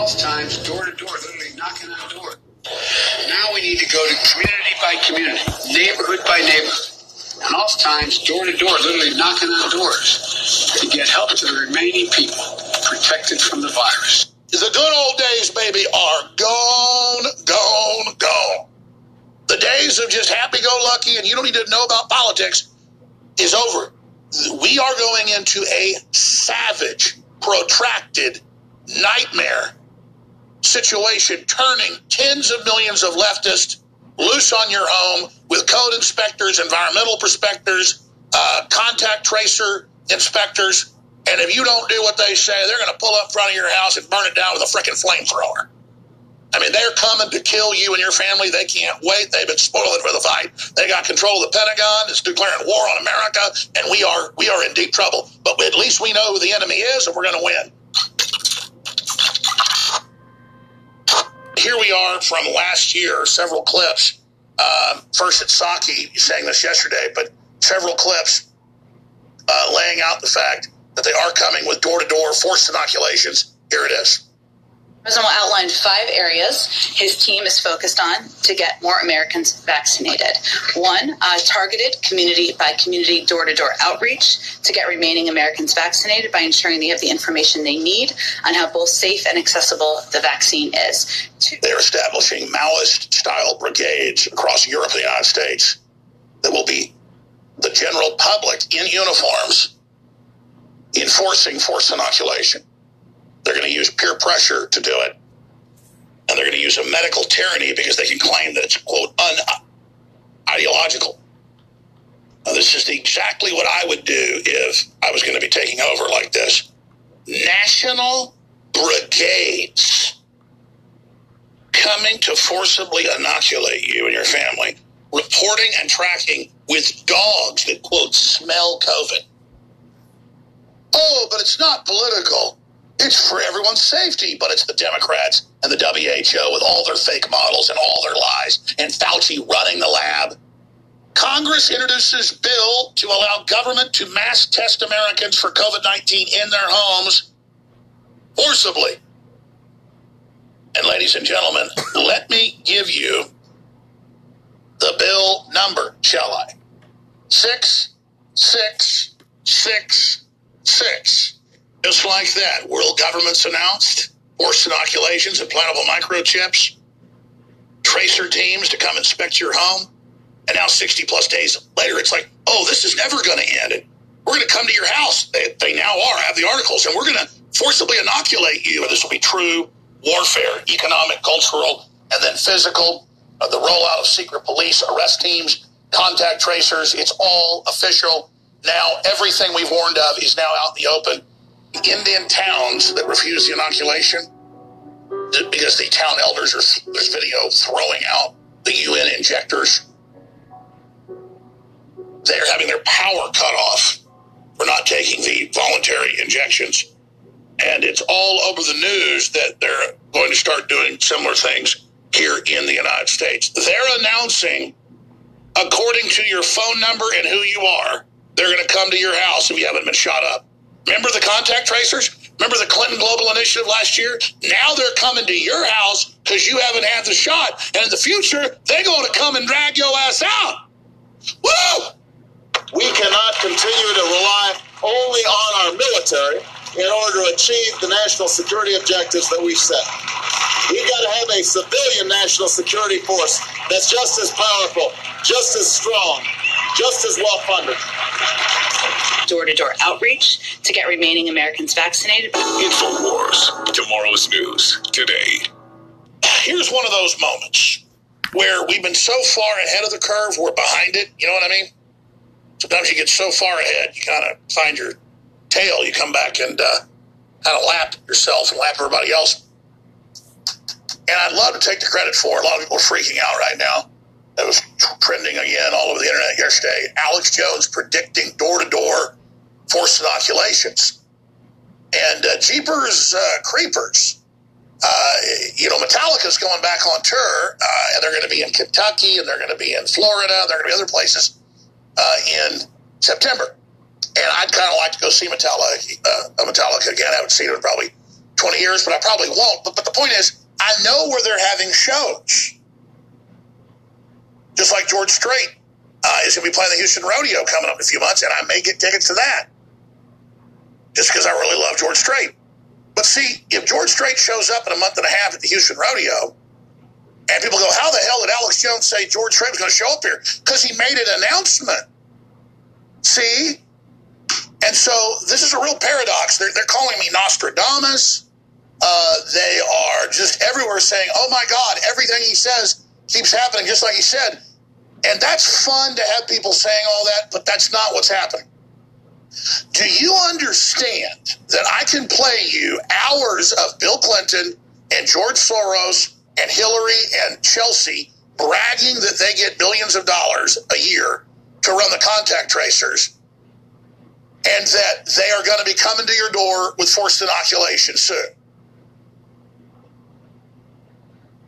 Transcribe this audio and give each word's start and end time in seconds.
all 0.00 0.06
times, 0.06 0.56
door 0.66 0.82
to 0.86 0.92
door, 0.92 1.12
literally 1.12 1.54
knocking 1.56 1.90
on 1.90 2.08
doors. 2.08 2.36
Now 3.28 3.52
we 3.52 3.60
need 3.60 3.78
to 3.80 3.88
go 3.92 4.00
to 4.08 4.14
community 4.32 4.74
by 4.80 4.96
community, 5.04 5.44
neighborhood 5.76 6.20
by 6.24 6.38
neighborhood. 6.40 7.44
And 7.44 7.54
all 7.54 7.68
times, 7.68 8.24
door 8.24 8.46
to 8.46 8.56
door, 8.56 8.72
literally 8.80 9.14
knocking 9.18 9.50
on 9.50 9.70
doors 9.70 10.72
to 10.80 10.88
get 10.88 11.06
help 11.06 11.28
to 11.36 11.44
the 11.44 11.66
remaining 11.68 12.08
people 12.16 12.40
protected 12.88 13.42
from 13.42 13.60
the 13.60 13.68
virus. 13.68 14.32
The 14.48 14.70
good 14.72 14.92
old 15.04 15.18
days, 15.18 15.50
baby, 15.50 15.84
are 15.92 16.20
gone, 16.36 17.24
gone, 17.44 18.14
gone. 18.16 18.68
The 19.48 19.58
days 19.58 19.98
of 19.98 20.08
just 20.08 20.30
happy 20.30 20.62
go 20.62 20.80
lucky 20.84 21.18
and 21.18 21.26
you 21.26 21.34
don't 21.34 21.44
need 21.44 21.54
to 21.54 21.66
know 21.68 21.84
about 21.84 22.08
politics 22.08 22.72
is 23.38 23.52
over. 23.52 23.92
We 24.62 24.78
are 24.78 24.94
going 24.96 25.28
into 25.36 25.60
a 25.60 25.94
savage, 26.12 27.18
protracted 27.40 28.40
nightmare 29.02 29.74
situation, 30.62 31.44
turning 31.44 31.96
tens 32.08 32.50
of 32.50 32.64
millions 32.64 33.02
of 33.02 33.14
leftists 33.14 33.82
loose 34.18 34.52
on 34.52 34.70
your 34.70 34.86
home 34.86 35.30
with 35.48 35.66
code 35.66 35.94
inspectors, 35.94 36.58
environmental 36.58 37.14
inspectors, 37.20 38.08
uh, 38.34 38.66
contact 38.70 39.24
tracer 39.24 39.88
inspectors. 40.10 40.94
And 41.28 41.40
if 41.40 41.54
you 41.54 41.64
don't 41.64 41.88
do 41.88 42.00
what 42.02 42.16
they 42.16 42.34
say, 42.34 42.66
they're 42.66 42.78
going 42.78 42.92
to 42.92 42.98
pull 42.98 43.14
up 43.14 43.32
front 43.32 43.50
of 43.50 43.56
your 43.56 43.70
house 43.70 43.96
and 43.96 44.08
burn 44.10 44.26
it 44.26 44.34
down 44.34 44.54
with 44.54 44.62
a 44.62 44.66
freaking 44.66 44.96
flamethrower. 44.96 45.68
I 46.52 46.58
mean, 46.58 46.72
they're 46.72 46.94
coming 46.96 47.30
to 47.30 47.40
kill 47.40 47.74
you 47.74 47.94
and 47.94 48.00
your 48.00 48.10
family. 48.10 48.50
They 48.50 48.64
can't 48.64 48.98
wait. 49.02 49.30
They've 49.30 49.46
been 49.46 49.58
spoiling 49.58 50.00
for 50.02 50.12
the 50.12 50.20
fight. 50.20 50.50
They 50.74 50.88
got 50.88 51.04
control 51.04 51.44
of 51.44 51.52
the 51.52 51.56
Pentagon. 51.56 52.10
It's 52.10 52.20
declaring 52.20 52.66
war 52.66 52.82
on 52.90 53.02
America, 53.02 53.40
and 53.76 53.86
we 53.90 54.02
are 54.02 54.34
we 54.36 54.48
are 54.48 54.64
in 54.66 54.74
deep 54.74 54.92
trouble. 54.92 55.30
But 55.44 55.62
at 55.62 55.76
least 55.76 56.00
we 56.00 56.12
know 56.12 56.32
who 56.32 56.40
the 56.40 56.52
enemy 56.52 56.74
is, 56.74 57.06
and 57.06 57.14
we're 57.14 57.22
going 57.22 57.38
to 57.38 57.44
win. 57.44 57.72
Here 61.60 61.78
we 61.78 61.92
are 61.92 62.22
from 62.22 62.46
last 62.54 62.94
year. 62.94 63.26
Several 63.26 63.60
clips. 63.60 64.18
Uh, 64.58 65.00
first 65.12 65.42
at 65.42 65.48
Psaki, 65.48 66.16
saying 66.18 66.46
this 66.46 66.64
yesterday, 66.64 67.08
but 67.14 67.32
several 67.60 67.94
clips 67.94 68.50
uh, 69.46 69.72
laying 69.76 70.00
out 70.02 70.22
the 70.22 70.26
fact 70.26 70.68
that 70.94 71.04
they 71.04 71.12
are 71.12 71.32
coming 71.32 71.66
with 71.66 71.82
door 71.82 72.00
to 72.00 72.06
door 72.06 72.32
forced 72.32 72.70
inoculations. 72.70 73.56
Here 73.70 73.84
it 73.84 73.92
is. 73.92 74.29
President 75.02 75.26
will 75.26 75.44
outline 75.44 75.68
five 75.70 76.08
areas 76.12 76.66
his 76.94 77.16
team 77.16 77.44
is 77.44 77.58
focused 77.58 77.98
on 77.98 78.28
to 78.42 78.54
get 78.54 78.82
more 78.82 78.98
Americans 79.02 79.64
vaccinated. 79.64 80.36
One, 80.76 81.16
uh, 81.22 81.38
targeted 81.46 81.96
community 82.02 82.52
by 82.58 82.74
community 82.82 83.24
door 83.24 83.46
to 83.46 83.54
door 83.54 83.70
outreach 83.80 84.60
to 84.60 84.72
get 84.72 84.88
remaining 84.88 85.30
Americans 85.30 85.72
vaccinated 85.72 86.30
by 86.32 86.40
ensuring 86.40 86.80
they 86.80 86.88
have 86.88 87.00
the 87.00 87.10
information 87.10 87.64
they 87.64 87.78
need 87.78 88.12
on 88.44 88.52
how 88.52 88.70
both 88.70 88.90
safe 88.90 89.26
and 89.26 89.38
accessible 89.38 90.00
the 90.12 90.20
vaccine 90.20 90.72
is. 90.74 91.28
They're 91.62 91.78
establishing 91.78 92.48
Maoist 92.48 93.14
style 93.14 93.56
brigades 93.58 94.26
across 94.26 94.68
Europe 94.68 94.90
and 94.92 95.00
the 95.00 95.06
United 95.06 95.24
States 95.24 95.78
that 96.42 96.52
will 96.52 96.66
be 96.66 96.94
the 97.58 97.70
general 97.70 98.16
public 98.18 98.74
in 98.74 98.86
uniforms 98.86 99.76
enforcing 100.94 101.58
forced 101.58 101.92
inoculation. 101.92 102.62
They're 103.50 103.58
going 103.58 103.68
to 103.68 103.76
use 103.76 103.90
peer 103.90 104.14
pressure 104.14 104.68
to 104.68 104.80
do 104.80 104.92
it. 105.00 105.16
And 106.28 106.38
they're 106.38 106.44
going 106.44 106.56
to 106.56 106.62
use 106.62 106.78
a 106.78 106.88
medical 106.88 107.24
tyranny 107.24 107.72
because 107.74 107.96
they 107.96 108.06
can 108.06 108.20
claim 108.20 108.54
that 108.54 108.62
it's, 108.62 108.76
quote, 108.76 109.12
unideological. 109.16 111.18
Now, 112.46 112.52
this 112.52 112.76
is 112.76 112.88
exactly 112.88 113.52
what 113.52 113.66
I 113.66 113.88
would 113.88 114.04
do 114.04 114.14
if 114.14 114.86
I 115.02 115.10
was 115.10 115.24
going 115.24 115.34
to 115.34 115.40
be 115.40 115.48
taking 115.48 115.80
over 115.80 116.04
like 116.04 116.30
this. 116.30 116.70
National 117.26 118.36
brigades 118.72 120.20
coming 121.72 122.18
to 122.18 122.36
forcibly 122.36 123.06
inoculate 123.18 123.92
you 123.92 124.04
and 124.04 124.14
your 124.14 124.24
family, 124.24 124.76
reporting 125.12 125.72
and 125.80 125.90
tracking 125.90 126.52
with 126.68 127.04
dogs 127.04 127.64
that, 127.64 127.82
quote, 127.82 128.14
smell 128.14 128.78
COVID. 128.78 129.24
Oh, 130.94 131.26
but 131.32 131.40
it's 131.40 131.58
not 131.58 131.84
political. 131.84 132.59
It's 133.02 133.28
for 133.30 133.40
everyone's 133.40 133.82
safety, 133.82 134.36
but 134.38 134.50
it's 134.50 134.66
the 134.66 134.74
Democrats 134.74 135.46
and 135.62 135.72
the 135.72 135.78
WHO 135.78 136.52
with 136.52 136.62
all 136.62 136.84
their 136.84 136.96
fake 136.96 137.30
models 137.30 137.70
and 137.70 137.78
all 137.78 138.02
their 138.02 138.14
lies, 138.14 138.74
and 138.78 138.92
Fauci 138.92 139.38
running 139.50 139.80
the 139.80 139.88
lab. 139.88 140.38
Congress 141.14 141.70
introduces 141.70 142.32
bill 142.32 142.92
to 142.94 143.06
allow 143.08 143.44
government 143.46 143.92
to 143.94 144.12
mass 144.14 144.46
test 144.46 144.82
Americans 144.82 145.38
for 145.38 145.50
COVID 145.50 145.82
19 145.82 146.28
in 146.28 146.50
their 146.50 146.60
homes 146.64 147.32
forcibly. 148.36 148.92
And, 150.76 150.86
ladies 150.86 151.14
and 151.14 151.26
gentlemen, 151.26 151.68
let 151.94 152.30
me 152.30 152.60
give 152.64 152.88
you 152.90 153.24
the 154.78 154.94
bill 154.98 155.46
number, 155.52 155.96
shall 156.02 156.32
I? 156.32 156.52
Six, 157.28 157.90
six, 158.34 159.16
six, 159.44 160.24
six. 160.62 161.39
Just 161.82 162.04
like 162.04 162.32
that, 162.34 162.68
world 162.68 162.98
governments 162.98 163.44
announced 163.46 164.10
forced 164.40 164.66
inoculations, 164.66 165.40
and 165.40 165.50
implantable 165.50 165.84
microchips, 165.84 166.76
tracer 167.82 168.26
teams 168.26 168.70
to 168.70 168.78
come 168.78 168.96
inspect 168.96 169.38
your 169.38 169.52
home. 169.54 169.86
And 170.48 170.56
now, 170.56 170.66
60 170.66 171.04
plus 171.04 171.28
days 171.28 171.68
later, 171.76 171.98
it's 171.98 172.10
like, 172.10 172.30
oh, 172.46 172.64
this 172.66 172.84
is 172.84 172.96
never 172.96 173.16
going 173.22 173.38
to 173.38 173.62
end. 173.62 173.84
We're 174.26 174.34
going 174.34 174.46
to 174.46 174.52
come 174.52 174.66
to 174.66 174.72
your 174.72 174.86
house. 174.86 175.30
They, 175.30 175.54
they 175.60 175.74
now 175.74 175.92
are, 175.92 176.18
have 176.22 176.36
the 176.36 176.46
articles, 176.46 176.86
and 176.86 176.94
we're 176.96 177.04
going 177.04 177.18
to 177.18 177.28
forcibly 177.54 177.98
inoculate 177.98 178.66
you. 178.66 178.88
This 178.88 179.02
will 179.02 179.10
be 179.10 179.18
true 179.18 179.68
warfare, 180.02 180.64
economic, 180.70 181.22
cultural, 181.22 181.86
and 182.10 182.24
then 182.24 182.34
physical. 182.36 183.06
Uh, 183.42 183.48
the 183.48 183.58
rollout 183.58 184.00
of 184.00 184.06
secret 184.06 184.44
police, 184.44 184.82
arrest 184.82 185.20
teams, 185.20 185.66
contact 185.90 186.40
tracers. 186.40 186.94
It's 186.94 187.12
all 187.20 187.62
official. 187.68 188.30
Now, 188.64 188.96
everything 189.04 189.54
we've 189.54 189.70
warned 189.70 189.98
of 189.98 190.18
is 190.22 190.36
now 190.36 190.50
out 190.60 190.76
in 190.78 190.82
the 190.82 190.88
open. 190.88 191.26
Indian 191.74 192.28
towns 192.28 192.94
that 192.94 193.06
refuse 193.06 193.46
the 193.46 193.54
inoculation 193.54 194.20
because 195.50 195.78
the 195.78 195.86
town 195.90 196.16
elders 196.20 196.54
are 196.54 196.92
there's 196.92 197.12
video 197.12 197.48
throwing 197.50 198.02
out 198.08 198.34
the 198.64 198.74
UN 198.74 199.08
injectors. 199.16 199.86
They're 202.24 202.52
having 202.52 202.66
their 202.66 202.82
power 202.84 203.30
cut 203.32 203.54
off 203.54 203.98
for 204.56 204.66
not 204.66 204.84
taking 204.84 205.22
the 205.22 205.50
voluntary 205.54 206.20
injections. 206.20 206.84
And 207.64 207.84
it's 207.84 208.02
all 208.08 208.40
over 208.42 208.60
the 208.60 208.74
news 208.74 209.30
that 209.30 209.60
they're 209.60 209.92
going 210.12 210.30
to 210.30 210.36
start 210.36 210.68
doing 210.68 210.98
similar 211.00 211.34
things 211.34 211.86
here 212.14 212.38
in 212.38 212.66
the 212.66 212.74
United 212.74 213.08
States. 213.08 213.50
They're 213.50 213.98
announcing, 214.00 214.74
according 215.56 216.08
to 216.10 216.22
your 216.24 216.42
phone 216.42 216.80
number 216.80 217.04
and 217.16 217.26
who 217.26 217.38
you 217.38 217.60
are, 217.60 218.04
they're 218.34 218.54
going 218.54 218.66
to 218.66 218.72
come 218.72 218.90
to 218.90 218.98
your 218.98 219.14
house 219.14 219.50
if 219.50 219.58
you 219.58 219.66
haven't 219.66 219.84
been 219.84 219.94
shot 219.94 220.24
up. 220.24 220.46
Remember 220.86 221.08
the 221.12 221.20
contact 221.20 221.66
tracers? 221.66 222.30
Remember 222.40 222.56
the 222.56 222.70
Clinton 222.72 222.98
Global 222.98 223.30
Initiative 223.32 223.68
last 223.68 223.98
year? 223.98 224.18
Now 224.48 224.74
they're 224.74 224.96
coming 224.96 225.26
to 225.26 225.36
your 225.36 225.66
house 225.66 226.16
because 226.24 226.46
you 226.46 226.58
haven't 226.58 226.84
had 226.84 227.04
the 227.04 227.12
shot. 227.12 227.60
And 227.74 227.84
in 227.84 227.90
the 227.90 227.96
future, 227.96 228.56
they're 228.64 228.84
going 228.84 229.04
to 229.04 229.12
come 229.12 229.36
and 229.36 229.46
drag 229.46 229.76
your 229.76 229.92
ass 230.08 230.22
out. 230.24 230.66
Woo! 231.44 231.92
We 232.74 232.88
cannot 232.96 233.34
continue 233.40 233.92
to 233.92 234.04
rely 234.08 234.54
only 234.82 235.20
on 235.20 235.50
our 235.60 235.72
military 235.76 236.40
in 236.80 236.88
order 236.88 237.20
to 237.20 237.34
achieve 237.34 237.72
the 237.80 237.88
national 237.88 238.28
security 238.28 238.74
objectives 238.74 239.28
that 239.28 239.42
we've 239.42 239.58
set. 239.58 239.84
We've 240.70 240.88
got 240.88 241.02
to 241.02 241.10
have 241.20 241.28
a 241.38 241.42
civilian 241.42 242.08
national 242.08 242.48
security 242.48 242.98
force 242.98 243.40
that's 243.68 243.90
just 243.90 244.18
as 244.18 244.30
powerful, 244.30 244.92
just 245.24 245.56
as 245.56 245.66
strong, 245.70 246.22
just 246.78 247.04
as 247.04 247.18
well 247.18 247.38
funded 247.44 247.76
door 249.30 249.44
to 249.46 249.54
door 249.54 249.72
outreach 249.80 250.60
to 250.62 250.72
get 250.72 250.86
remaining 250.88 251.28
Americans 251.28 251.72
vaccinated. 251.72 252.32
InfoWars, 252.32 253.72
tomorrow's 253.72 254.28
news, 254.28 254.80
today. 254.92 255.40
Here's 256.24 256.70
one 256.70 256.84
of 256.84 256.92
those 256.92 257.18
moments 257.20 257.84
where 258.32 258.66
we've 258.66 258.82
been 258.82 258.94
so 258.94 259.14
far 259.22 259.58
ahead 259.64 259.84
of 259.84 259.90
the 259.90 259.98
curve, 259.98 260.36
we're 260.38 260.52
behind 260.52 260.96
it. 260.96 261.10
You 261.18 261.28
know 261.28 261.34
what 261.34 261.44
I 261.44 261.48
mean? 261.48 261.66
Sometimes 262.58 262.90
you 262.90 262.96
get 262.96 263.08
so 263.08 263.30
far 263.30 263.58
ahead, 263.60 263.90
you 263.94 264.02
kind 264.02 264.24
of 264.30 264.52
find 264.52 264.76
your 264.76 264.92
tail, 265.48 265.84
you 265.84 265.92
come 265.92 266.12
back 266.12 266.40
and 266.40 266.60
uh, 266.60 266.80
kind 267.44 267.56
of 267.56 267.64
lap 267.66 267.94
yourself 268.06 268.50
and 268.50 268.60
lap 268.60 268.76
everybody 268.78 269.12
else. 269.12 269.46
And 271.08 271.18
I'd 271.18 271.32
love 271.32 271.58
to 271.58 271.60
take 271.60 271.80
the 271.80 271.86
credit 271.86 272.14
for 272.14 272.38
it. 272.38 272.44
A 272.44 272.46
lot 272.46 272.56
of 272.56 272.60
people 272.60 272.76
are 272.76 272.80
freaking 272.80 273.18
out 273.18 273.38
right 273.38 273.58
now. 273.58 273.90
It 274.38 274.46
was 274.46 274.62
trending 275.00 275.36
again 275.36 275.72
all 275.74 275.90
over 275.90 275.98
the 275.98 276.06
internet 276.06 276.38
yesterday. 276.38 276.86
Alex 276.96 277.36
Jones 277.36 277.66
predicting 277.68 278.30
door 278.36 278.62
to 278.62 278.68
door 278.70 279.16
forced 279.70 280.00
inoculations. 280.00 281.00
And 281.92 282.24
uh, 282.24 282.38
Jeepers 282.40 283.14
uh, 283.14 283.42
Creepers, 283.42 284.20
uh, 284.82 285.12
you 285.56 285.68
know, 285.68 285.78
Metallica's 285.78 286.38
going 286.38 286.62
back 286.62 286.86
on 286.86 287.00
tour, 287.02 287.56
uh, 287.60 287.94
and 287.94 288.02
they're 288.02 288.12
going 288.12 288.22
to 288.22 288.28
be 288.28 288.42
in 288.42 288.50
Kentucky, 288.50 289.18
and 289.18 289.26
they're 289.26 289.38
going 289.38 289.50
to 289.50 289.56
be 289.56 289.74
in 289.74 289.86
Florida, 289.86 290.34
and 290.42 290.48
they're 290.48 290.58
going 290.58 290.70
to 290.70 290.76
be 290.76 290.82
other 290.82 290.90
places 290.90 291.38
uh, 291.98 292.16
in 292.48 292.60
September. 293.00 293.56
And 294.16 294.26
I'd 294.38 294.52
kind 294.52 294.70
of 294.70 294.78
like 294.78 294.92
to 294.92 295.00
go 295.00 295.10
see 295.10 295.28
Metallica, 295.28 295.98
uh, 296.06 296.44
Metallica 296.44 296.92
again. 296.92 297.08
I 297.10 297.16
haven't 297.16 297.30
seen 297.30 297.48
them 297.48 297.56
in 297.56 297.62
probably 297.62 297.90
20 298.36 298.58
years, 298.58 298.84
but 298.84 298.94
I 298.94 298.98
probably 299.00 299.28
won't. 299.28 299.64
But, 299.64 299.76
but 299.76 299.84
the 299.84 299.92
point 299.92 300.12
is, 300.12 300.40
I 300.60 300.72
know 300.84 301.08
where 301.08 301.22
they're 301.22 301.46
having 301.50 301.72
shows. 301.72 302.54
Just 304.56 304.72
like 304.72 304.88
George 304.88 305.10
Strait 305.10 305.56
uh, 306.04 306.18
is 306.26 306.36
going 306.36 306.44
to 306.44 306.50
be 306.50 306.54
playing 306.54 306.70
the 306.70 306.78
Houston 306.78 307.04
Rodeo 307.04 307.44
coming 307.44 307.70
up 307.70 307.76
in 307.76 307.82
a 307.82 307.84
few 307.84 308.00
months, 308.00 308.22
and 308.22 308.32
I 308.32 308.46
may 308.46 308.60
get 308.62 308.80
tickets 308.80 309.06
to 309.08 309.14
that 309.14 309.49
just 310.94 311.10
because 311.10 311.26
I 311.26 311.30
really 311.30 311.60
love 311.60 311.76
George 311.76 311.96
Strait. 311.96 312.34
But 312.94 313.06
see, 313.06 313.44
if 313.50 313.64
George 313.66 313.90
Strait 313.90 314.18
shows 314.18 314.50
up 314.50 314.66
in 314.66 314.72
a 314.72 314.76
month 314.76 314.96
and 314.96 315.06
a 315.06 315.10
half 315.10 315.34
at 315.34 315.40
the 315.40 315.48
Houston 315.48 315.76
Rodeo, 315.78 316.34
and 317.30 317.42
people 317.42 317.58
go, 317.58 317.68
how 317.80 317.90
the 317.90 317.98
hell 317.98 318.20
did 318.20 318.30
Alex 318.30 318.60
Jones 318.60 318.84
say 318.84 319.06
George 319.06 319.34
Strait 319.34 319.50
was 319.52 319.58
going 319.58 319.70
to 319.70 319.76
show 319.76 319.92
up 319.92 320.02
here? 320.02 320.20
Because 320.44 320.64
he 320.64 320.76
made 320.76 320.98
an 320.98 321.22
announcement. 321.22 321.86
See? 323.02 323.60
And 324.66 324.74
so 324.74 324.92
this 325.28 325.42
is 325.42 325.54
a 325.54 325.60
real 325.62 325.78
paradox. 325.78 326.38
They're, 326.38 326.52
they're 326.54 326.64
calling 326.68 326.98
me 326.98 327.06
Nostradamus. 327.12 328.26
Uh, 328.82 329.14
they 329.32 329.60
are 329.60 330.08
just 330.10 330.42
everywhere 330.42 330.80
saying, 330.80 331.08
oh 331.14 331.28
my 331.30 331.44
God, 331.48 331.78
everything 331.88 332.18
he 332.20 332.34
says 332.34 332.84
keeps 333.06 333.32
happening 333.32 333.66
just 333.66 333.82
like 333.82 333.94
he 333.94 334.02
said. 334.02 334.42
And 335.06 335.20
that's 335.20 335.64
fun 335.64 335.94
to 335.96 336.02
have 336.14 336.28
people 336.28 336.52
saying 336.52 336.84
all 336.94 337.04
that, 337.06 337.30
but 337.30 337.46
that's 337.46 337.72
not 337.72 337.92
what's 337.92 338.10
happening. 338.10 338.46
Do 339.72 339.84
you 339.86 340.14
understand 340.28 341.36
that 341.48 341.64
I 341.72 341.84
can 341.84 342.08
play 342.08 342.46
you 342.50 342.80
hours 342.90 343.52
of 343.52 343.78
Bill 343.78 343.98
Clinton 343.98 344.54
and 344.92 345.06
George 345.06 345.36
Soros 345.36 346.14
and 346.40 346.50
Hillary 346.50 347.00
and 347.26 347.42
Chelsea 347.42 348.10
bragging 348.36 348.96
that 348.96 349.16
they 349.18 349.34
get 349.34 349.58
billions 349.58 349.94
of 349.94 350.06
dollars 350.06 350.58
a 350.74 350.78
year 350.80 351.24
to 351.62 351.70
run 351.72 351.90
the 351.90 351.98
contact 352.02 352.50
tracers 352.50 353.16
and 354.48 354.66
that 354.66 355.06
they 355.16 355.30
are 355.30 355.44
going 355.44 355.58
to 355.58 355.64
be 355.64 355.74
coming 355.74 356.06
to 356.06 356.14
your 356.14 356.30
door 356.30 356.74
with 356.78 356.88
forced 356.88 357.22
inoculation 357.22 357.96
soon? 357.96 358.26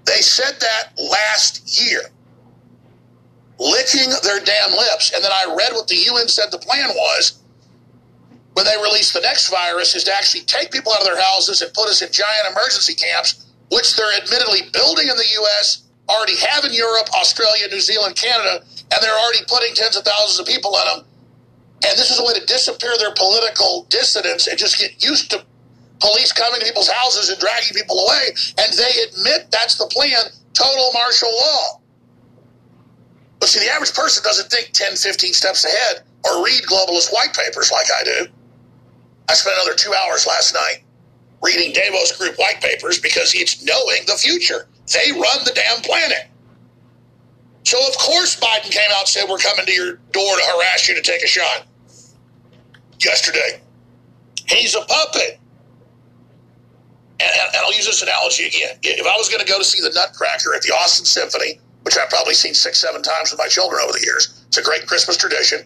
They 0.04 0.20
said 0.20 0.60
that 0.60 0.92
last 0.98 1.80
year, 1.82 2.02
licking 3.58 4.10
their 4.22 4.40
damn 4.40 4.72
lips. 4.72 5.12
And 5.14 5.24
then 5.24 5.30
I 5.32 5.54
read 5.56 5.72
what 5.72 5.88
the 5.88 5.96
UN 5.96 6.28
said 6.28 6.50
the 6.50 6.58
plan 6.58 6.90
was 6.90 7.41
when 8.54 8.66
they 8.66 8.76
release 8.82 9.12
the 9.12 9.20
next 9.20 9.48
virus 9.48 9.94
is 9.94 10.04
to 10.04 10.12
actually 10.12 10.44
take 10.44 10.70
people 10.70 10.92
out 10.92 11.00
of 11.00 11.06
their 11.06 11.20
houses 11.20 11.62
and 11.62 11.72
put 11.72 11.88
us 11.88 12.02
in 12.02 12.12
giant 12.12 12.50
emergency 12.50 12.94
camps, 12.94 13.46
which 13.70 13.96
they're 13.96 14.12
admittedly 14.16 14.68
building 14.72 15.08
in 15.08 15.16
the 15.16 15.30
U.S., 15.40 15.88
already 16.08 16.36
have 16.36 16.64
in 16.64 16.74
Europe, 16.74 17.08
Australia, 17.14 17.66
New 17.70 17.80
Zealand, 17.80 18.16
Canada, 18.16 18.60
and 18.60 18.98
they're 19.00 19.18
already 19.18 19.44
putting 19.48 19.74
tens 19.74 19.96
of 19.96 20.04
thousands 20.04 20.38
of 20.38 20.46
people 20.46 20.76
in 20.76 20.84
them. 20.84 21.06
And 21.84 21.98
this 21.98 22.10
is 22.10 22.20
a 22.20 22.24
way 22.24 22.34
to 22.34 22.44
disappear 22.46 22.92
their 22.98 23.14
political 23.14 23.86
dissidents 23.88 24.46
and 24.46 24.58
just 24.58 24.78
get 24.78 25.02
used 25.02 25.30
to 25.30 25.44
police 26.00 26.32
coming 26.32 26.60
to 26.60 26.66
people's 26.66 26.90
houses 26.90 27.30
and 27.30 27.38
dragging 27.40 27.74
people 27.74 27.98
away. 28.04 28.34
And 28.58 28.72
they 28.74 28.92
admit 29.08 29.50
that's 29.50 29.78
the 29.78 29.86
plan 29.86 30.30
total 30.52 30.90
martial 30.92 31.30
law. 31.30 31.80
But 33.40 33.48
see, 33.48 33.60
the 33.60 33.72
average 33.72 33.94
person 33.94 34.22
doesn't 34.22 34.50
think 34.50 34.72
10, 34.72 34.96
15 34.96 35.32
steps 35.32 35.64
ahead 35.64 36.04
or 36.24 36.44
read 36.44 36.62
globalist 36.64 37.12
white 37.12 37.34
papers 37.34 37.72
like 37.72 37.86
I 37.90 38.04
do. 38.04 38.32
I 39.32 39.34
spent 39.34 39.56
another 39.56 39.74
two 39.74 39.94
hours 39.94 40.26
last 40.26 40.52
night 40.52 40.84
reading 41.42 41.72
Davos 41.72 42.14
Group 42.18 42.36
white 42.36 42.60
papers 42.60 42.98
because 42.98 43.34
it's 43.34 43.64
knowing 43.64 44.04
the 44.06 44.12
future. 44.12 44.68
They 44.92 45.10
run 45.10 45.44
the 45.46 45.52
damn 45.54 45.80
planet. 45.80 46.28
So, 47.64 47.78
of 47.88 47.96
course, 47.96 48.38
Biden 48.38 48.70
came 48.70 48.90
out 48.90 49.00
and 49.00 49.08
said, 49.08 49.24
We're 49.30 49.38
coming 49.38 49.64
to 49.64 49.72
your 49.72 49.94
door 50.12 50.36
to 50.36 50.44
harass 50.52 50.86
you 50.86 50.94
to 50.96 51.00
take 51.00 51.22
a 51.22 51.26
shot 51.26 51.64
yesterday. 53.00 53.62
He's 54.48 54.74
a 54.74 54.82
puppet. 54.82 55.40
And, 57.18 57.30
and, 57.54 57.56
I'll 57.56 57.72
use 57.72 57.86
this 57.86 58.02
analogy 58.02 58.48
again. 58.48 58.76
If 58.82 59.06
I 59.06 59.16
was 59.16 59.30
going 59.30 59.40
to 59.40 59.50
go 59.50 59.56
to 59.56 59.64
see 59.64 59.80
the 59.80 59.94
Nutcracker 59.94 60.54
at 60.54 60.60
the 60.60 60.74
Austin 60.74 61.06
Symphony, 61.06 61.58
which 61.84 61.96
I've 61.96 62.10
probably 62.10 62.34
seen 62.34 62.52
six, 62.52 62.82
seven 62.82 63.00
times 63.00 63.30
with 63.30 63.38
my 63.38 63.48
children 63.48 63.80
over 63.82 63.92
the 63.92 64.04
years, 64.04 64.44
it's 64.48 64.58
a 64.58 64.62
great 64.62 64.86
Christmas 64.86 65.16
tradition. 65.16 65.60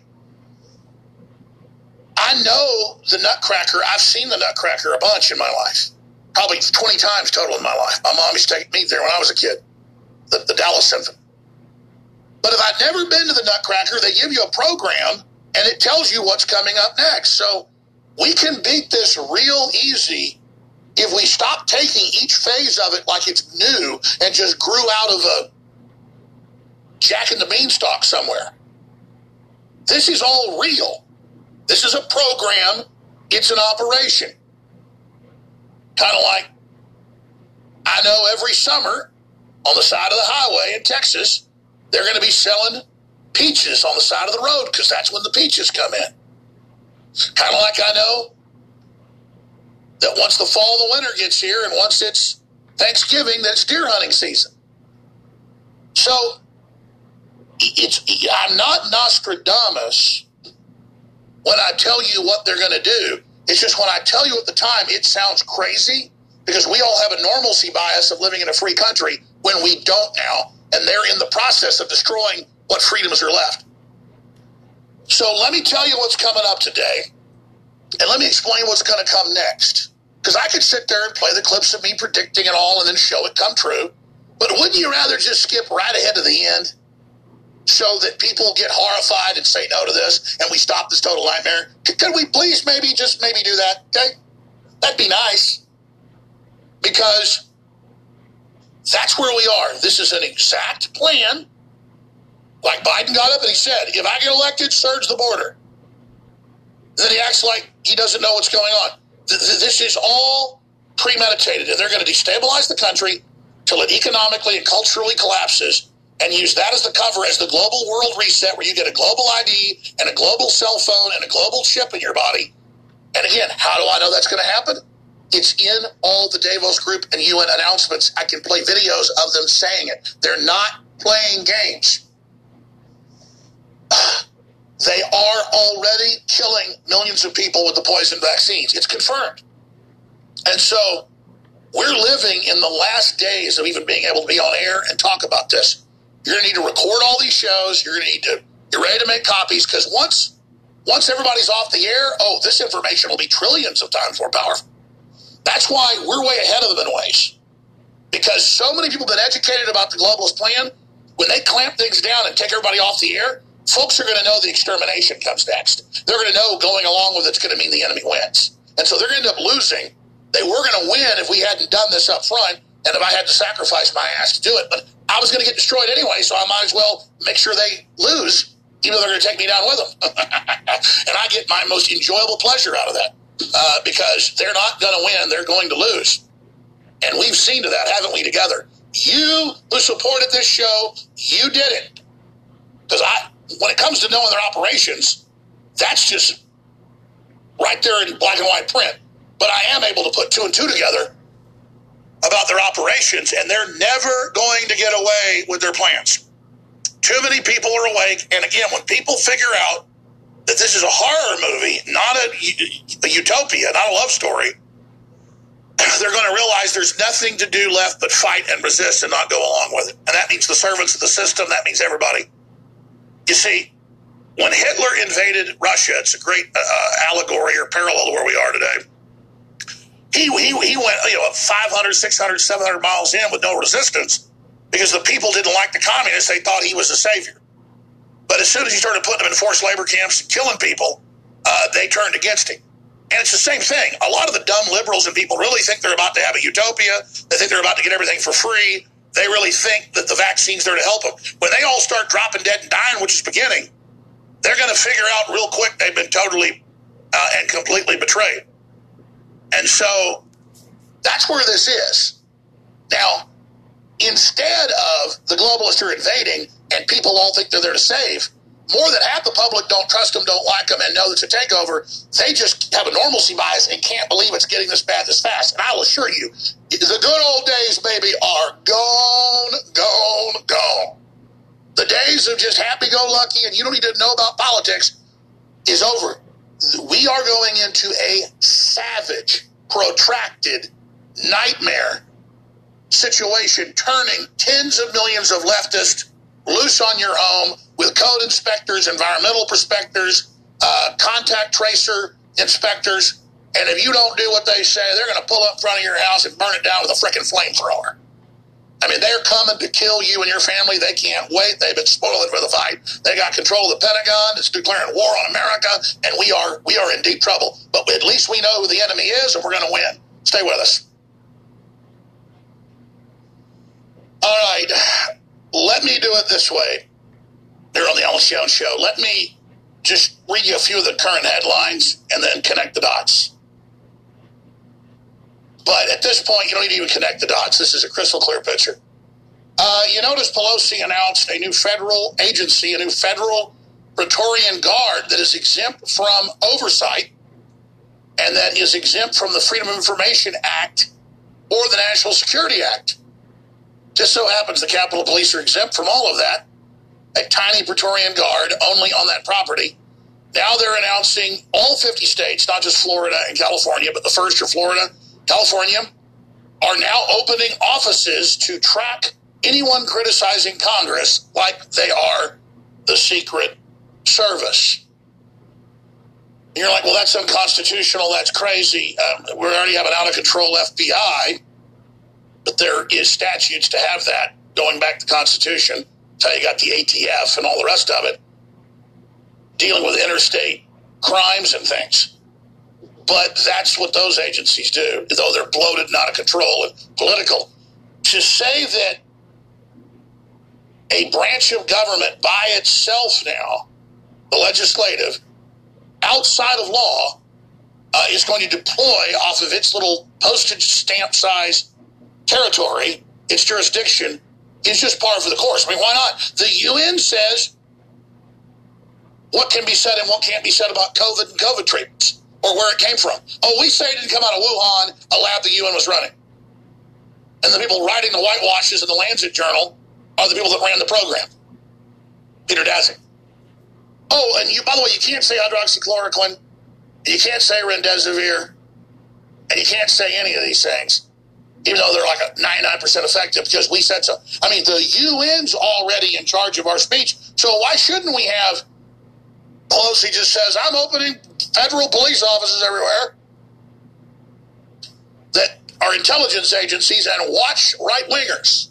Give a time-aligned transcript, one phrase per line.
[2.36, 3.80] I know the Nutcracker.
[3.88, 5.88] I've seen the Nutcracker a bunch in my life,
[6.34, 8.00] probably 20 times total in my life.
[8.04, 9.58] My mom used to take me there when I was a kid,
[10.30, 11.16] the, the Dallas Symphony.
[12.42, 15.24] But if I'd never been to the Nutcracker, they give you a program
[15.54, 17.32] and it tells you what's coming up next.
[17.34, 17.68] So
[18.20, 20.38] we can beat this real easy
[20.98, 25.10] if we stop taking each phase of it like it's new and just grew out
[25.10, 25.50] of a
[27.00, 28.52] jack in the beanstalk somewhere.
[29.86, 31.05] This is all real.
[31.66, 32.84] This is a program,
[33.30, 34.30] it's an operation.
[35.96, 36.50] Kind of like
[37.86, 39.12] I know every summer
[39.64, 41.48] on the side of the highway in Texas,
[41.90, 42.82] they're going to be selling
[43.32, 46.14] peaches on the side of the road because that's when the peaches come in.
[47.34, 48.34] Kind of like I know
[50.00, 52.42] that once the fall and the winter gets here and once it's
[52.76, 54.52] Thanksgiving, that's deer hunting season.
[55.94, 56.12] So
[57.60, 58.04] it's
[58.48, 60.25] I'm not Nostradamus
[61.46, 63.22] when I tell you what they're going to do.
[63.46, 66.10] It's just when I tell you at the time, it sounds crazy
[66.44, 69.80] because we all have a normalcy bias of living in a free country when we
[69.84, 73.64] don't now, and they're in the process of destroying what freedoms are left.
[75.04, 77.04] So let me tell you what's coming up today,
[78.00, 79.92] and let me explain what's going to come next.
[80.20, 82.88] Because I could sit there and play the clips of me predicting it all and
[82.88, 83.92] then show it come true.
[84.40, 86.74] But wouldn't you rather just skip right ahead to the end
[87.66, 91.24] so that people get horrified and say no to this and we stop this total
[91.24, 91.68] nightmare?
[91.84, 93.84] Could we please maybe just maybe do that?
[93.88, 94.14] Okay?
[94.80, 95.66] That'd be nice.
[96.82, 97.48] Because
[98.90, 99.78] that's where we are.
[99.80, 101.46] This is an exact plan.
[102.62, 105.56] Like Biden got up and he said, if I get elected, surge the border.
[106.96, 108.98] Then he acts like he doesn't know what's going on.
[109.26, 110.62] This is all
[110.96, 113.22] premeditated, and they're going to destabilize the country
[113.66, 117.86] till it economically and culturally collapses and use that as the cover as the global
[117.88, 121.28] world reset where you get a global ID and a global cell phone and a
[121.28, 122.54] global chip in your body.
[123.14, 124.76] And again, how do I know that's going to happen?
[125.32, 128.12] It's in all the Davos Group and UN announcements.
[128.16, 130.14] I can play videos of them saying it.
[130.22, 132.06] They're not playing games.
[134.84, 138.74] They are already killing millions of people with the poison vaccines.
[138.74, 139.42] It's confirmed.
[140.46, 141.08] And so
[141.72, 144.98] we're living in the last days of even being able to be on air and
[144.98, 145.85] talk about this.
[146.26, 147.84] You're to need to record all these shows.
[147.84, 150.38] You're to need to get ready to make copies because once
[150.86, 154.68] once everybody's off the air, oh, this information will be trillions of times more powerful.
[155.44, 157.38] That's why we're way ahead of them in ways.
[158.12, 160.70] Because so many people have been educated about the globalist plan,
[161.16, 164.24] when they clamp things down and take everybody off the air, folks are going to
[164.24, 166.06] know the extermination comes next.
[166.06, 168.56] They're going to know going along with it's going to mean the enemy wins.
[168.78, 169.90] And so they're going to end up losing
[170.32, 173.10] they were going to win if we hadn't done this up front and if I
[173.10, 174.66] had to sacrifice my ass to do it.
[174.70, 174.84] But
[175.16, 177.86] I was going to get destroyed anyway, so I might as well make sure they
[177.96, 180.12] lose, even though they're going to take me down with them.
[181.08, 183.14] and I get my most enjoyable pleasure out of that
[183.54, 186.28] uh, because they're not going to win, they're going to lose.
[187.02, 188.68] And we've seen to that, haven't we, together?
[188.92, 192.02] You who supported this show, you did it.
[192.82, 195.24] Because I, when it comes to knowing their operations,
[195.78, 196.44] that's just
[197.58, 198.98] right there in black and white print.
[199.38, 201.15] But I am able to put two and two together
[202.26, 206.28] about their operations, and they're never going to get away with their plans.
[207.00, 208.26] Too many people are awake.
[208.32, 209.86] And again, when people figure out
[210.46, 214.50] that this is a horror movie, not a, a utopia, not a love story,
[216.00, 219.30] they're going to realize there's nothing to do left but fight and resist and not
[219.30, 219.96] go along with it.
[220.06, 222.24] And that means the servants of the system, that means everybody.
[223.28, 223.72] You see,
[224.36, 228.52] when Hitler invaded Russia, it's a great uh, allegory or parallel to where we are
[228.52, 228.88] today.
[230.14, 234.30] He, he, he went you know 500, 600, 700 miles in with no resistance
[234.70, 236.28] because the people didn't like the communists.
[236.28, 237.40] They thought he was a savior.
[238.28, 241.02] But as soon as he started putting them in forced labor camps and killing people,
[241.44, 242.60] uh, they turned against him.
[243.12, 243.92] And it's the same thing.
[244.06, 246.42] A lot of the dumb liberals and people really think they're about to have a
[246.42, 247.02] utopia.
[247.30, 248.86] They think they're about to get everything for free.
[249.14, 251.12] They really think that the vaccine's there to help them.
[251.38, 253.70] When they all start dropping dead and dying, which is beginning,
[254.42, 256.64] they're going to figure out real quick they've been totally
[257.12, 258.42] uh, and completely betrayed.
[259.52, 260.24] And so
[261.02, 262.22] that's where this is.
[262.90, 263.28] Now,
[264.00, 268.28] instead of the globalists are invading and people all think they're there to save,
[268.74, 271.28] more than half the public don't trust them, don't like them, and know it's a
[271.28, 271.86] takeover.
[272.18, 275.54] They just have a normalcy bias and can't believe it's getting this bad this fast.
[275.54, 276.30] And I'll assure you,
[276.70, 280.96] the good old days, baby, are gone, gone, gone.
[281.76, 284.96] The days of just happy go lucky and you don't need to know about politics
[285.68, 286.20] is over.
[286.90, 288.22] We are going into a
[288.76, 290.68] savage, protracted
[291.30, 292.04] nightmare
[292.90, 296.10] situation, turning tens of millions of leftists
[296.46, 303.22] loose on your home with code inspectors, environmental inspectors, uh, contact tracer inspectors.
[303.58, 305.84] And if you don't do what they say, they're going to pull up front of
[305.84, 307.96] your house and burn it down with a freaking flamethrower.
[308.86, 310.78] I mean, they're coming to kill you and your family.
[310.78, 311.56] They can't wait.
[311.58, 312.78] They've been spoiling for the fight.
[313.02, 314.38] They got control of the Pentagon.
[314.38, 315.68] It's declaring war on America,
[316.04, 317.58] and we are we are in deep trouble.
[317.72, 320.00] But at least we know who the enemy is, and we're going to win.
[320.22, 320.86] Stay with us.
[324.22, 324.70] All right,
[325.52, 326.86] let me do it this way.
[327.74, 329.36] Here on the Jones Show, let me
[329.82, 333.35] just read you a few of the current headlines and then connect the dots.
[335.66, 337.58] But at this point, you don't need to even connect the dots.
[337.58, 338.76] This is a crystal clear picture.
[339.58, 343.54] Uh, you notice Pelosi announced a new federal agency, a new federal
[343.96, 347.10] Praetorian Guard that is exempt from oversight
[348.18, 350.90] and that is exempt from the Freedom of Information Act
[351.50, 352.98] or the National Security Act.
[353.94, 356.46] Just so happens the Capitol Police are exempt from all of that.
[357.16, 359.76] A tiny Praetorian Guard only on that property.
[360.34, 364.46] Now they're announcing all 50 states, not just Florida and California, but the first are
[364.46, 364.88] Florida,
[365.26, 365.80] California,
[366.62, 372.38] are now opening offices to track anyone criticizing Congress like they are
[372.86, 373.56] the Secret
[374.04, 374.86] Service.
[376.48, 378.10] And you're like, well, that's unconstitutional.
[378.10, 378.96] That's crazy.
[378.98, 381.40] Um, we already have an out of control FBI,
[382.44, 385.84] but there is statutes to have that going back to the Constitution.
[386.12, 388.20] That's how you got the ATF and all the rest of it,
[389.58, 390.64] dealing with interstate
[391.02, 392.15] crimes and things.
[393.06, 397.50] But that's what those agencies do, though they're bloated out of control and political.
[398.04, 398.98] To say that
[400.90, 403.68] a branch of government by itself now,
[404.30, 405.20] the legislative,
[406.02, 407.20] outside of law,
[407.94, 411.70] uh, is going to deploy off of its little postage stamp size
[412.26, 414.20] territory, its jurisdiction,
[414.66, 415.66] is just par for the course.
[415.66, 416.32] I mean, why not?
[416.36, 417.56] The UN says
[419.30, 422.56] what can be said and what can't be said about COVID and COVID treatments or
[422.56, 423.18] where it came from.
[423.42, 426.10] Oh, we say it didn't come out of Wuhan, a lab the UN was running.
[427.42, 429.76] And the people writing the whitewashes in the Lancet Journal
[430.18, 431.28] are the people that ran the program.
[432.46, 432.98] Peter Daszak.
[434.10, 436.38] Oh, and you, by the way, you can't say hydroxychloroquine,
[437.06, 438.52] you can't say remdesivir,
[439.50, 441.08] and you can't say any of these things,
[441.64, 444.16] even though they're like a 99% effective because we said so.
[444.42, 448.62] I mean, the UN's already in charge of our speech, so why shouldn't we have
[449.68, 451.16] Pelosi just says, I'm opening
[451.54, 453.16] federal police offices everywhere
[455.32, 458.70] that are intelligence agencies and watch right wingers.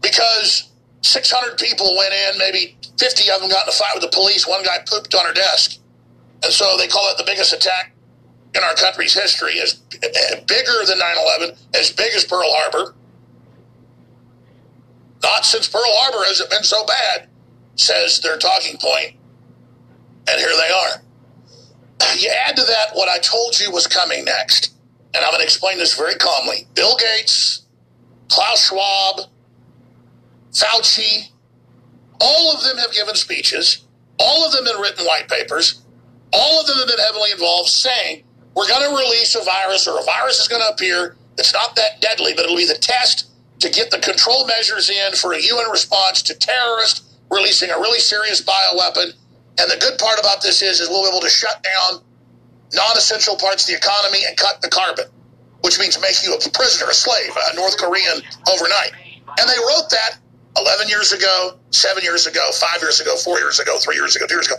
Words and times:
Because 0.00 0.70
600 1.02 1.58
people 1.58 1.96
went 1.96 2.12
in, 2.12 2.38
maybe 2.38 2.76
50 2.98 3.30
of 3.30 3.40
them 3.40 3.50
got 3.50 3.64
in 3.64 3.70
a 3.70 3.72
fight 3.72 3.94
with 3.94 4.02
the 4.02 4.14
police. 4.14 4.46
One 4.46 4.62
guy 4.62 4.78
pooped 4.86 5.14
on 5.14 5.26
her 5.26 5.32
desk. 5.32 5.78
And 6.42 6.52
so 6.52 6.76
they 6.76 6.88
call 6.88 7.10
it 7.10 7.18
the 7.18 7.24
biggest 7.24 7.52
attack 7.52 7.94
in 8.54 8.62
our 8.62 8.74
country's 8.74 9.14
history, 9.14 9.60
as 9.60 9.80
eh, 10.02 10.40
bigger 10.46 10.84
than 10.86 10.98
9 10.98 11.16
11, 11.40 11.56
as 11.74 11.90
big 11.90 12.12
as 12.14 12.24
Pearl 12.24 12.48
Harbor. 12.52 12.94
Not 15.22 15.44
since 15.44 15.68
Pearl 15.68 15.82
Harbor 15.86 16.24
has 16.26 16.40
it 16.40 16.50
been 16.50 16.64
so 16.64 16.84
bad, 16.84 17.28
says 17.76 18.20
their 18.20 18.38
talking. 18.38 18.78
And 20.28 20.40
here 20.40 20.52
they 20.56 20.70
are. 20.70 21.02
You 22.18 22.30
add 22.46 22.56
to 22.56 22.62
that 22.62 22.94
what 22.94 23.08
I 23.08 23.18
told 23.18 23.58
you 23.58 23.70
was 23.70 23.86
coming 23.86 24.24
next. 24.24 24.74
And 25.14 25.24
I'm 25.24 25.30
going 25.30 25.40
to 25.40 25.44
explain 25.44 25.78
this 25.78 25.96
very 25.96 26.14
calmly. 26.14 26.66
Bill 26.74 26.96
Gates, 26.96 27.62
Klaus 28.28 28.68
Schwab, 28.68 29.28
Fauci, 30.52 31.28
all 32.20 32.54
of 32.54 32.62
them 32.62 32.78
have 32.78 32.92
given 32.92 33.14
speeches. 33.14 33.84
All 34.18 34.46
of 34.46 34.52
them 34.52 34.66
have 34.66 34.80
written 34.80 35.04
white 35.06 35.28
papers. 35.28 35.82
All 36.32 36.60
of 36.60 36.66
them 36.66 36.78
have 36.78 36.88
been 36.88 36.98
heavily 36.98 37.32
involved 37.32 37.68
saying 37.68 38.24
we're 38.54 38.68
going 38.68 38.88
to 38.88 38.96
release 38.96 39.34
a 39.34 39.44
virus 39.44 39.86
or 39.86 39.98
a 39.98 40.04
virus 40.04 40.40
is 40.40 40.48
going 40.48 40.62
to 40.62 40.68
appear 40.68 41.16
that's 41.36 41.52
not 41.52 41.76
that 41.76 42.00
deadly, 42.00 42.32
but 42.34 42.44
it'll 42.44 42.56
be 42.56 42.66
the 42.66 42.74
test 42.74 43.30
to 43.60 43.70
get 43.70 43.90
the 43.90 43.98
control 43.98 44.46
measures 44.46 44.90
in 44.90 45.14
for 45.14 45.32
a 45.32 45.40
UN 45.40 45.70
response 45.70 46.22
to 46.22 46.34
terrorists 46.34 47.11
releasing 47.32 47.70
a 47.70 47.78
really 47.80 47.98
serious 47.98 48.42
bioweapon. 48.42 49.16
And 49.58 49.70
the 49.70 49.78
good 49.80 49.98
part 49.98 50.20
about 50.20 50.42
this 50.42 50.62
is, 50.62 50.80
is 50.80 50.88
we'll 50.88 51.02
be 51.02 51.08
able 51.08 51.20
to 51.20 51.32
shut 51.32 51.64
down 51.64 52.00
non-essential 52.72 53.36
parts 53.36 53.64
of 53.64 53.68
the 53.72 53.76
economy 53.76 54.20
and 54.28 54.36
cut 54.36 54.60
the 54.60 54.68
carbon, 54.68 55.06
which 55.64 55.78
means 55.80 55.98
make 56.00 56.22
you 56.24 56.34
a 56.34 56.50
prisoner, 56.50 56.90
a 56.90 56.94
slave, 56.94 57.32
a 57.52 57.56
North 57.56 57.76
Korean 57.78 58.20
overnight. 58.48 58.92
And 59.40 59.48
they 59.48 59.58
wrote 59.68 59.88
that 59.90 60.18
11 60.56 60.88
years 60.88 61.12
ago, 61.12 61.58
seven 61.70 62.02
years 62.04 62.26
ago, 62.26 62.40
five 62.52 62.80
years 62.82 63.00
ago, 63.00 63.16
four 63.16 63.38
years 63.40 63.58
ago, 63.58 63.78
three 63.78 63.96
years 63.96 64.16
ago, 64.16 64.26
two 64.26 64.36
years 64.36 64.46
ago. 64.46 64.56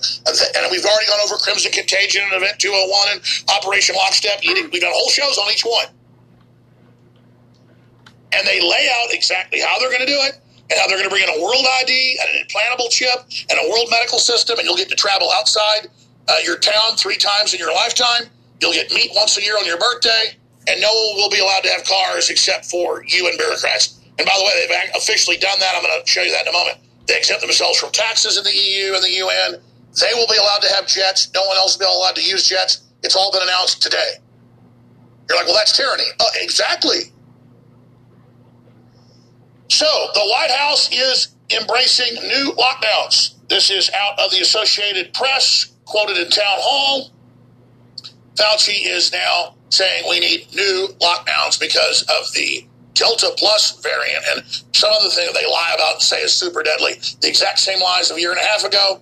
And 0.57 0.71
we've 0.71 0.85
already 0.85 1.07
gone 1.07 1.19
over 1.25 1.37
Crimson 1.37 1.71
Contagion 1.71 2.23
and 2.25 2.41
Event 2.41 2.57
201 2.57 3.07
and 3.13 3.21
Operation 3.49 3.95
Lockstep. 3.95 4.41
We've 4.45 4.81
done 4.81 4.93
whole 4.93 5.09
shows 5.09 5.37
on 5.37 5.51
each 5.51 5.65
one. 5.65 5.85
And 8.33 8.47
they 8.47 8.61
lay 8.61 8.89
out 8.89 9.13
exactly 9.13 9.59
how 9.61 9.77
they're 9.79 9.89
going 9.89 10.05
to 10.05 10.07
do 10.07 10.17
it 10.21 10.42
and 10.69 10.79
how 10.79 10.87
they're 10.87 10.97
going 10.97 11.09
to 11.09 11.13
bring 11.13 11.23
in 11.23 11.29
a 11.29 11.41
world 11.41 11.65
ID 11.81 12.19
and 12.21 12.35
an 12.35 12.45
implantable 12.45 12.89
chip 12.89 13.25
and 13.49 13.59
a 13.59 13.69
world 13.69 13.87
medical 13.91 14.19
system, 14.19 14.59
and 14.59 14.67
you'll 14.67 14.77
get 14.77 14.89
to 14.89 14.95
travel 14.95 15.29
outside 15.35 15.87
uh, 16.27 16.37
your 16.43 16.57
town 16.57 16.95
three 16.95 17.17
times 17.17 17.53
in 17.53 17.59
your 17.59 17.73
lifetime. 17.73 18.29
You'll 18.61 18.73
get 18.73 18.91
meat 18.91 19.11
once 19.15 19.37
a 19.37 19.43
year 19.43 19.57
on 19.57 19.65
your 19.65 19.77
birthday, 19.77 20.37
and 20.67 20.79
no 20.79 20.87
one 20.87 21.17
will 21.17 21.29
be 21.29 21.39
allowed 21.39 21.63
to 21.63 21.69
have 21.69 21.83
cars 21.83 22.29
except 22.29 22.65
for 22.65 23.03
you 23.07 23.27
and 23.27 23.37
bureaucrats. 23.37 23.99
And 24.17 24.25
by 24.25 24.33
the 24.37 24.43
way, 24.43 24.67
they've 24.67 24.95
officially 24.95 25.37
done 25.37 25.59
that. 25.59 25.73
I'm 25.75 25.83
going 25.83 26.01
to 26.01 26.09
show 26.09 26.21
you 26.21 26.31
that 26.31 26.47
in 26.47 26.53
a 26.53 26.57
moment. 26.57 26.77
They 27.07 27.17
exempt 27.17 27.41
themselves 27.41 27.77
from 27.79 27.91
taxes 27.91 28.37
in 28.37 28.43
the 28.43 28.55
EU 28.55 28.93
and 28.93 29.03
the 29.03 29.11
UN. 29.11 29.61
They 29.99 30.13
will 30.13 30.27
be 30.27 30.37
allowed 30.37 30.61
to 30.61 30.69
have 30.73 30.87
jets. 30.87 31.29
No 31.33 31.45
one 31.45 31.57
else 31.57 31.77
will 31.77 31.87
be 31.87 31.91
allowed 31.91 32.15
to 32.15 32.23
use 32.23 32.47
jets. 32.47 32.83
It's 33.03 33.15
all 33.15 33.31
been 33.31 33.43
announced 33.43 33.81
today. 33.81 34.13
You're 35.27 35.37
like, 35.37 35.47
well, 35.47 35.55
that's 35.55 35.75
tyranny. 35.75 36.05
Uh, 36.19 36.25
exactly. 36.35 37.11
So 39.73 39.87
the 40.13 40.21
White 40.21 40.51
House 40.51 40.87
is 40.91 41.29
embracing 41.49 42.13
new 42.27 42.53
lockdowns. 42.59 43.33
This 43.49 43.71
is 43.71 43.89
out 43.89 44.19
of 44.19 44.29
the 44.29 44.39
Associated 44.39 45.15
Press, 45.15 45.73
quoted 45.85 46.15
in 46.15 46.29
Town 46.29 46.57
Hall. 46.59 47.09
Fauci 48.35 48.85
is 48.85 49.11
now 49.11 49.55
saying 49.71 50.05
we 50.07 50.19
need 50.19 50.45
new 50.53 50.89
lockdowns 51.01 51.59
because 51.59 52.03
of 52.03 52.31
the 52.35 52.67
Delta 52.93 53.33
Plus 53.35 53.81
variant 53.81 54.23
and 54.35 54.43
some 54.73 54.91
other 54.93 55.09
thing 55.09 55.27
they 55.33 55.47
lie 55.47 55.71
about 55.73 55.93
and 55.93 56.01
say 56.03 56.21
is 56.21 56.31
super 56.31 56.61
deadly. 56.61 56.93
The 57.21 57.27
exact 57.27 57.57
same 57.57 57.81
lies 57.81 58.11
of 58.11 58.17
a 58.17 58.21
year 58.21 58.29
and 58.29 58.39
a 58.39 58.43
half 58.43 58.63
ago 58.63 59.01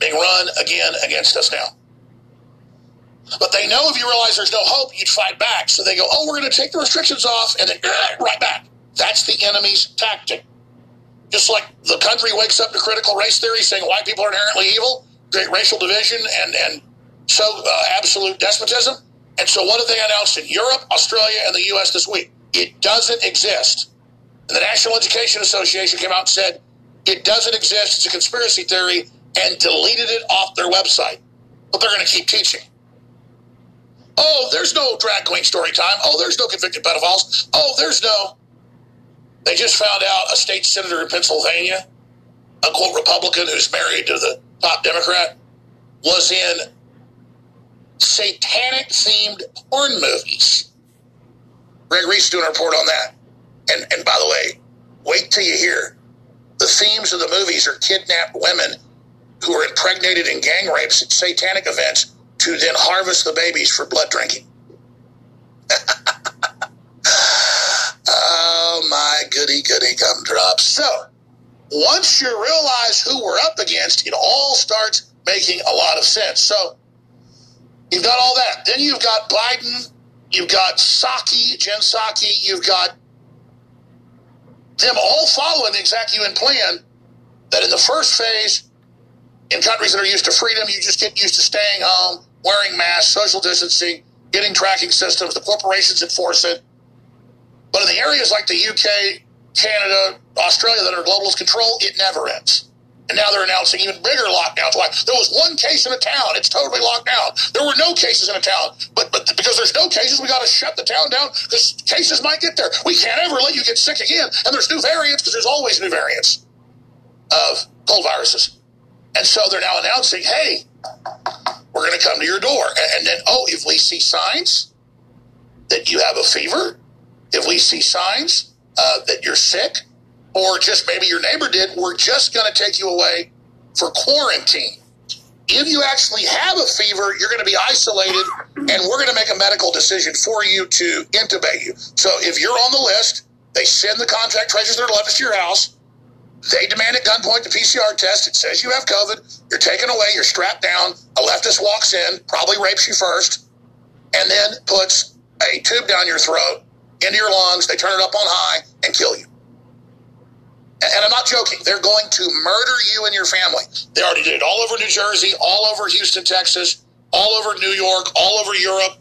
being 0.00 0.14
run 0.14 0.48
again 0.60 0.92
against 1.06 1.36
us 1.36 1.52
now. 1.52 1.66
But 3.38 3.52
they 3.52 3.68
know 3.68 3.88
if 3.90 3.96
you 3.96 4.08
realize 4.10 4.36
there's 4.36 4.50
no 4.50 4.58
hope, 4.62 4.90
you'd 4.98 5.08
fight 5.08 5.38
back. 5.38 5.68
So 5.68 5.84
they 5.84 5.94
go, 5.94 6.08
oh, 6.10 6.26
we're 6.26 6.40
going 6.40 6.50
to 6.50 6.56
take 6.56 6.72
the 6.72 6.80
restrictions 6.80 7.24
off, 7.24 7.54
and 7.60 7.68
then 7.68 7.78
right 8.20 8.40
back. 8.40 8.66
That's 9.00 9.24
the 9.24 9.42
enemy's 9.46 9.86
tactic. 9.96 10.44
Just 11.30 11.48
like 11.48 11.64
the 11.84 11.96
country 12.02 12.30
wakes 12.34 12.60
up 12.60 12.70
to 12.72 12.78
critical 12.78 13.14
race 13.14 13.40
theory 13.40 13.62
saying 13.62 13.84
white 13.84 14.04
people 14.04 14.24
are 14.24 14.28
inherently 14.28 14.68
evil, 14.74 15.06
great 15.32 15.50
racial 15.50 15.78
division, 15.78 16.18
and, 16.42 16.54
and 16.54 16.82
so 17.26 17.44
uh, 17.64 17.82
absolute 17.96 18.38
despotism. 18.38 18.96
And 19.38 19.48
so 19.48 19.64
what 19.64 19.80
have 19.80 19.88
they 19.88 20.04
announced 20.04 20.36
in 20.36 20.46
Europe, 20.48 20.84
Australia, 20.90 21.40
and 21.46 21.54
the 21.54 21.64
U.S. 21.68 21.94
this 21.94 22.06
week? 22.06 22.30
It 22.52 22.78
doesn't 22.82 23.24
exist. 23.24 23.90
And 24.48 24.56
the 24.56 24.60
National 24.60 24.96
Education 24.96 25.40
Association 25.40 25.98
came 25.98 26.10
out 26.10 26.20
and 26.20 26.28
said 26.28 26.60
it 27.06 27.24
doesn't 27.24 27.54
exist. 27.54 27.96
It's 27.96 28.06
a 28.06 28.10
conspiracy 28.10 28.64
theory 28.64 29.04
and 29.40 29.58
deleted 29.58 30.10
it 30.10 30.24
off 30.28 30.54
their 30.56 30.68
website. 30.68 31.20
But 31.72 31.80
they're 31.80 31.90
going 31.90 32.04
to 32.04 32.12
keep 32.12 32.26
teaching. 32.26 32.60
Oh, 34.18 34.48
there's 34.52 34.74
no 34.74 34.98
drag 34.98 35.24
queen 35.24 35.44
story 35.44 35.70
time. 35.70 35.96
Oh, 36.04 36.18
there's 36.18 36.38
no 36.38 36.48
convicted 36.48 36.84
pedophiles. 36.84 37.48
Oh, 37.54 37.72
there's 37.78 38.02
no. 38.02 38.36
They 39.44 39.54
just 39.54 39.76
found 39.76 40.02
out 40.02 40.32
a 40.32 40.36
state 40.36 40.66
senator 40.66 41.00
in 41.00 41.08
Pennsylvania, 41.08 41.86
a 42.62 42.70
quote 42.72 42.94
Republican 42.94 43.46
who's 43.46 43.70
married 43.72 44.06
to 44.06 44.14
the 44.14 44.40
top 44.60 44.84
Democrat, 44.84 45.36
was 46.04 46.30
in 46.30 46.58
satanic 47.98 48.88
themed 48.88 49.42
porn 49.70 49.92
movies. 50.00 50.70
Greg 51.88 52.06
Reese 52.06 52.30
doing 52.30 52.44
a 52.44 52.48
report 52.48 52.74
on 52.74 52.86
that. 52.86 53.14
And 53.72 53.92
and 53.92 54.04
by 54.04 54.16
the 54.20 54.28
way, 54.28 54.60
wait 55.04 55.30
till 55.30 55.44
you 55.44 55.56
hear 55.56 55.96
the 56.58 56.66
themes 56.66 57.12
of 57.12 57.20
the 57.20 57.28
movies 57.28 57.66
are 57.66 57.76
kidnapped 57.78 58.34
women 58.34 58.72
who 59.44 59.54
are 59.54 59.64
impregnated 59.66 60.26
in 60.28 60.40
gang 60.40 60.68
rapes 60.68 61.02
at 61.02 61.10
satanic 61.10 61.64
events 61.66 62.12
to 62.38 62.56
then 62.58 62.74
harvest 62.76 63.24
the 63.24 63.32
babies 63.32 63.74
for 63.74 63.86
blood 63.86 64.10
drinking. 64.10 64.46
oh 68.10 68.86
my 68.90 69.22
goody 69.30 69.62
goody 69.62 69.94
gumdrops. 69.96 70.64
So 70.64 70.84
once 71.70 72.20
you 72.20 72.28
realize 72.28 73.02
who 73.02 73.22
we're 73.22 73.38
up 73.38 73.58
against, 73.58 74.06
it 74.06 74.14
all 74.14 74.54
starts 74.54 75.12
making 75.26 75.60
a 75.60 75.74
lot 75.74 75.96
of 75.98 76.04
sense. 76.04 76.40
So 76.40 76.76
you've 77.92 78.04
got 78.04 78.18
all 78.20 78.34
that. 78.34 78.64
Then 78.66 78.80
you've 78.80 79.00
got 79.00 79.30
Biden 79.30 79.90
You've 80.32 80.48
got 80.48 80.76
Psaki, 80.76 81.58
Jen 81.58 81.80
Psaki, 81.80 82.46
You've 82.46 82.64
got 82.64 82.90
them 84.78 84.96
all 84.96 85.26
following 85.26 85.72
the 85.72 85.80
exact 85.80 86.16
UN 86.16 86.32
plan 86.34 86.78
that 87.50 87.64
in 87.64 87.70
the 87.70 87.76
first 87.76 88.16
phase, 88.16 88.70
in 89.50 89.60
countries 89.60 89.92
that 89.92 90.00
are 90.00 90.06
used 90.06 90.24
to 90.24 90.30
freedom, 90.30 90.68
you 90.68 90.80
just 90.80 91.00
get 91.00 91.20
used 91.20 91.34
to 91.34 91.42
staying 91.42 91.82
home, 91.82 92.24
wearing 92.44 92.78
masks, 92.78 93.12
social 93.12 93.40
distancing, 93.40 94.04
getting 94.30 94.54
tracking 94.54 94.90
systems. 94.90 95.34
The 95.34 95.40
corporations 95.40 96.02
enforce 96.02 96.44
it. 96.44 96.62
But 97.72 97.82
in 97.82 97.88
the 97.88 97.98
areas 97.98 98.30
like 98.30 98.46
the 98.46 98.58
UK, 98.58 99.22
Canada, 99.54 100.18
Australia 100.38 100.82
that 100.84 100.94
are 100.94 101.02
globalist 101.02 101.36
control, 101.36 101.78
it 101.80 101.96
never 101.98 102.28
ends. 102.28 102.70
And 103.10 103.16
now 103.16 103.26
they're 103.32 103.42
announcing 103.42 103.80
even 103.80 103.96
bigger 104.02 104.22
lockdowns. 104.30 104.78
Why? 104.78 104.86
there 105.04 105.18
was 105.18 105.34
one 105.34 105.56
case 105.56 105.84
in 105.84 105.92
a 105.92 105.98
town, 105.98 106.38
it's 106.38 106.48
totally 106.48 106.80
locked 106.80 107.06
down. 107.06 107.34
There 107.54 107.66
were 107.66 107.74
no 107.76 107.92
cases 107.94 108.28
in 108.28 108.36
a 108.36 108.40
town, 108.40 108.78
but 108.94 109.10
but 109.10 109.26
because 109.36 109.56
there's 109.56 109.74
no 109.74 109.88
cases, 109.88 110.20
we 110.20 110.28
got 110.28 110.42
to 110.42 110.46
shut 110.46 110.76
the 110.76 110.84
town 110.84 111.10
down 111.10 111.28
because 111.42 111.74
cases 111.86 112.22
might 112.22 112.40
get 112.40 112.56
there. 112.56 112.70
We 112.86 112.94
can't 112.94 113.20
ever 113.20 113.34
let 113.42 113.56
you 113.56 113.64
get 113.64 113.78
sick 113.78 113.98
again. 113.98 114.28
And 114.46 114.54
there's 114.54 114.70
new 114.70 114.80
variants 114.80 115.22
because 115.22 115.32
there's 115.32 115.46
always 115.46 115.80
new 115.80 115.90
variants 115.90 116.46
of 117.32 117.66
cold 117.88 118.04
viruses. 118.04 118.58
And 119.16 119.26
so 119.26 119.42
they're 119.50 119.60
now 119.60 119.80
announcing, 119.80 120.22
hey, 120.22 120.62
we're 121.72 121.86
going 121.86 121.98
to 121.98 122.04
come 122.04 122.20
to 122.20 122.24
your 122.24 122.40
door. 122.40 122.64
And 122.96 123.06
then, 123.06 123.18
oh, 123.26 123.46
if 123.48 123.64
we 123.66 123.76
see 123.76 123.98
signs 123.98 124.72
that 125.68 125.90
you 125.90 125.98
have 125.98 126.16
a 126.16 126.22
fever, 126.22 126.78
if 127.32 127.46
we 127.46 127.58
see 127.58 127.80
signs 127.80 128.54
uh, 128.78 128.98
that 129.06 129.24
you're 129.24 129.36
sick, 129.36 129.76
or 130.34 130.58
just 130.58 130.86
maybe 130.86 131.06
your 131.06 131.20
neighbor 131.20 131.48
did, 131.48 131.70
we're 131.76 131.96
just 131.96 132.32
going 132.34 132.46
to 132.52 132.62
take 132.62 132.78
you 132.78 132.88
away 132.88 133.30
for 133.78 133.90
quarantine. 133.90 134.78
If 135.48 135.66
you 135.66 135.82
actually 135.82 136.24
have 136.26 136.58
a 136.58 136.66
fever, 136.66 137.14
you're 137.18 137.28
going 137.28 137.40
to 137.40 137.50
be 137.50 137.56
isolated, 137.56 138.24
and 138.56 138.82
we're 138.86 139.02
going 139.02 139.08
to 139.08 139.14
make 139.14 139.30
a 139.34 139.38
medical 139.38 139.72
decision 139.72 140.14
for 140.14 140.44
you 140.44 140.66
to 140.66 141.04
intubate 141.10 141.66
you. 141.66 141.74
So 141.76 142.10
if 142.20 142.40
you're 142.40 142.52
on 142.52 142.70
the 142.70 142.78
list, 142.78 143.26
they 143.54 143.64
send 143.64 143.98
the 143.98 144.06
contact 144.06 144.50
tracers 144.50 144.76
that 144.76 144.84
are 144.84 144.94
left 144.94 145.16
to 145.16 145.24
your 145.24 145.36
house. 145.36 145.76
They 146.52 146.66
demand 146.66 146.96
at 146.96 147.04
gunpoint 147.04 147.42
the 147.42 147.50
PCR 147.50 147.96
test. 147.96 148.28
It 148.28 148.36
says 148.36 148.62
you 148.62 148.70
have 148.70 148.86
COVID. 148.86 149.40
You're 149.50 149.58
taken 149.58 149.90
away. 149.90 150.14
You're 150.14 150.24
strapped 150.24 150.62
down. 150.62 150.92
A 151.18 151.20
leftist 151.20 151.60
walks 151.60 151.92
in, 151.92 152.20
probably 152.28 152.56
rapes 152.62 152.86
you 152.86 152.94
first, 152.94 153.46
and 154.14 154.30
then 154.30 154.52
puts 154.66 155.16
a 155.42 155.60
tube 155.60 155.88
down 155.88 156.06
your 156.06 156.18
throat, 156.18 156.62
into 157.04 157.16
your 157.16 157.30
lungs. 157.30 157.66
They 157.66 157.76
turn 157.76 157.98
it 157.98 158.02
up 158.02 158.14
on 158.14 158.26
high 158.26 158.66
and 158.84 158.94
kill 158.94 159.16
you 159.16 159.26
and 160.82 161.04
I'm 161.04 161.10
not 161.10 161.26
joking, 161.26 161.58
they're 161.64 161.80
going 161.80 162.08
to 162.10 162.24
murder 162.42 162.76
you 162.94 163.04
and 163.04 163.14
your 163.14 163.26
family. 163.26 163.64
They 163.94 164.02
already 164.02 164.22
did 164.22 164.34
it 164.34 164.42
all 164.42 164.60
over 164.60 164.78
New 164.78 164.88
Jersey, 164.88 165.32
all 165.40 165.66
over 165.66 165.88
Houston, 165.88 166.24
Texas, 166.24 166.84
all 167.12 167.34
over 167.36 167.58
New 167.58 167.74
York, 167.76 168.08
all 168.16 168.38
over 168.38 168.54
Europe, 168.54 168.96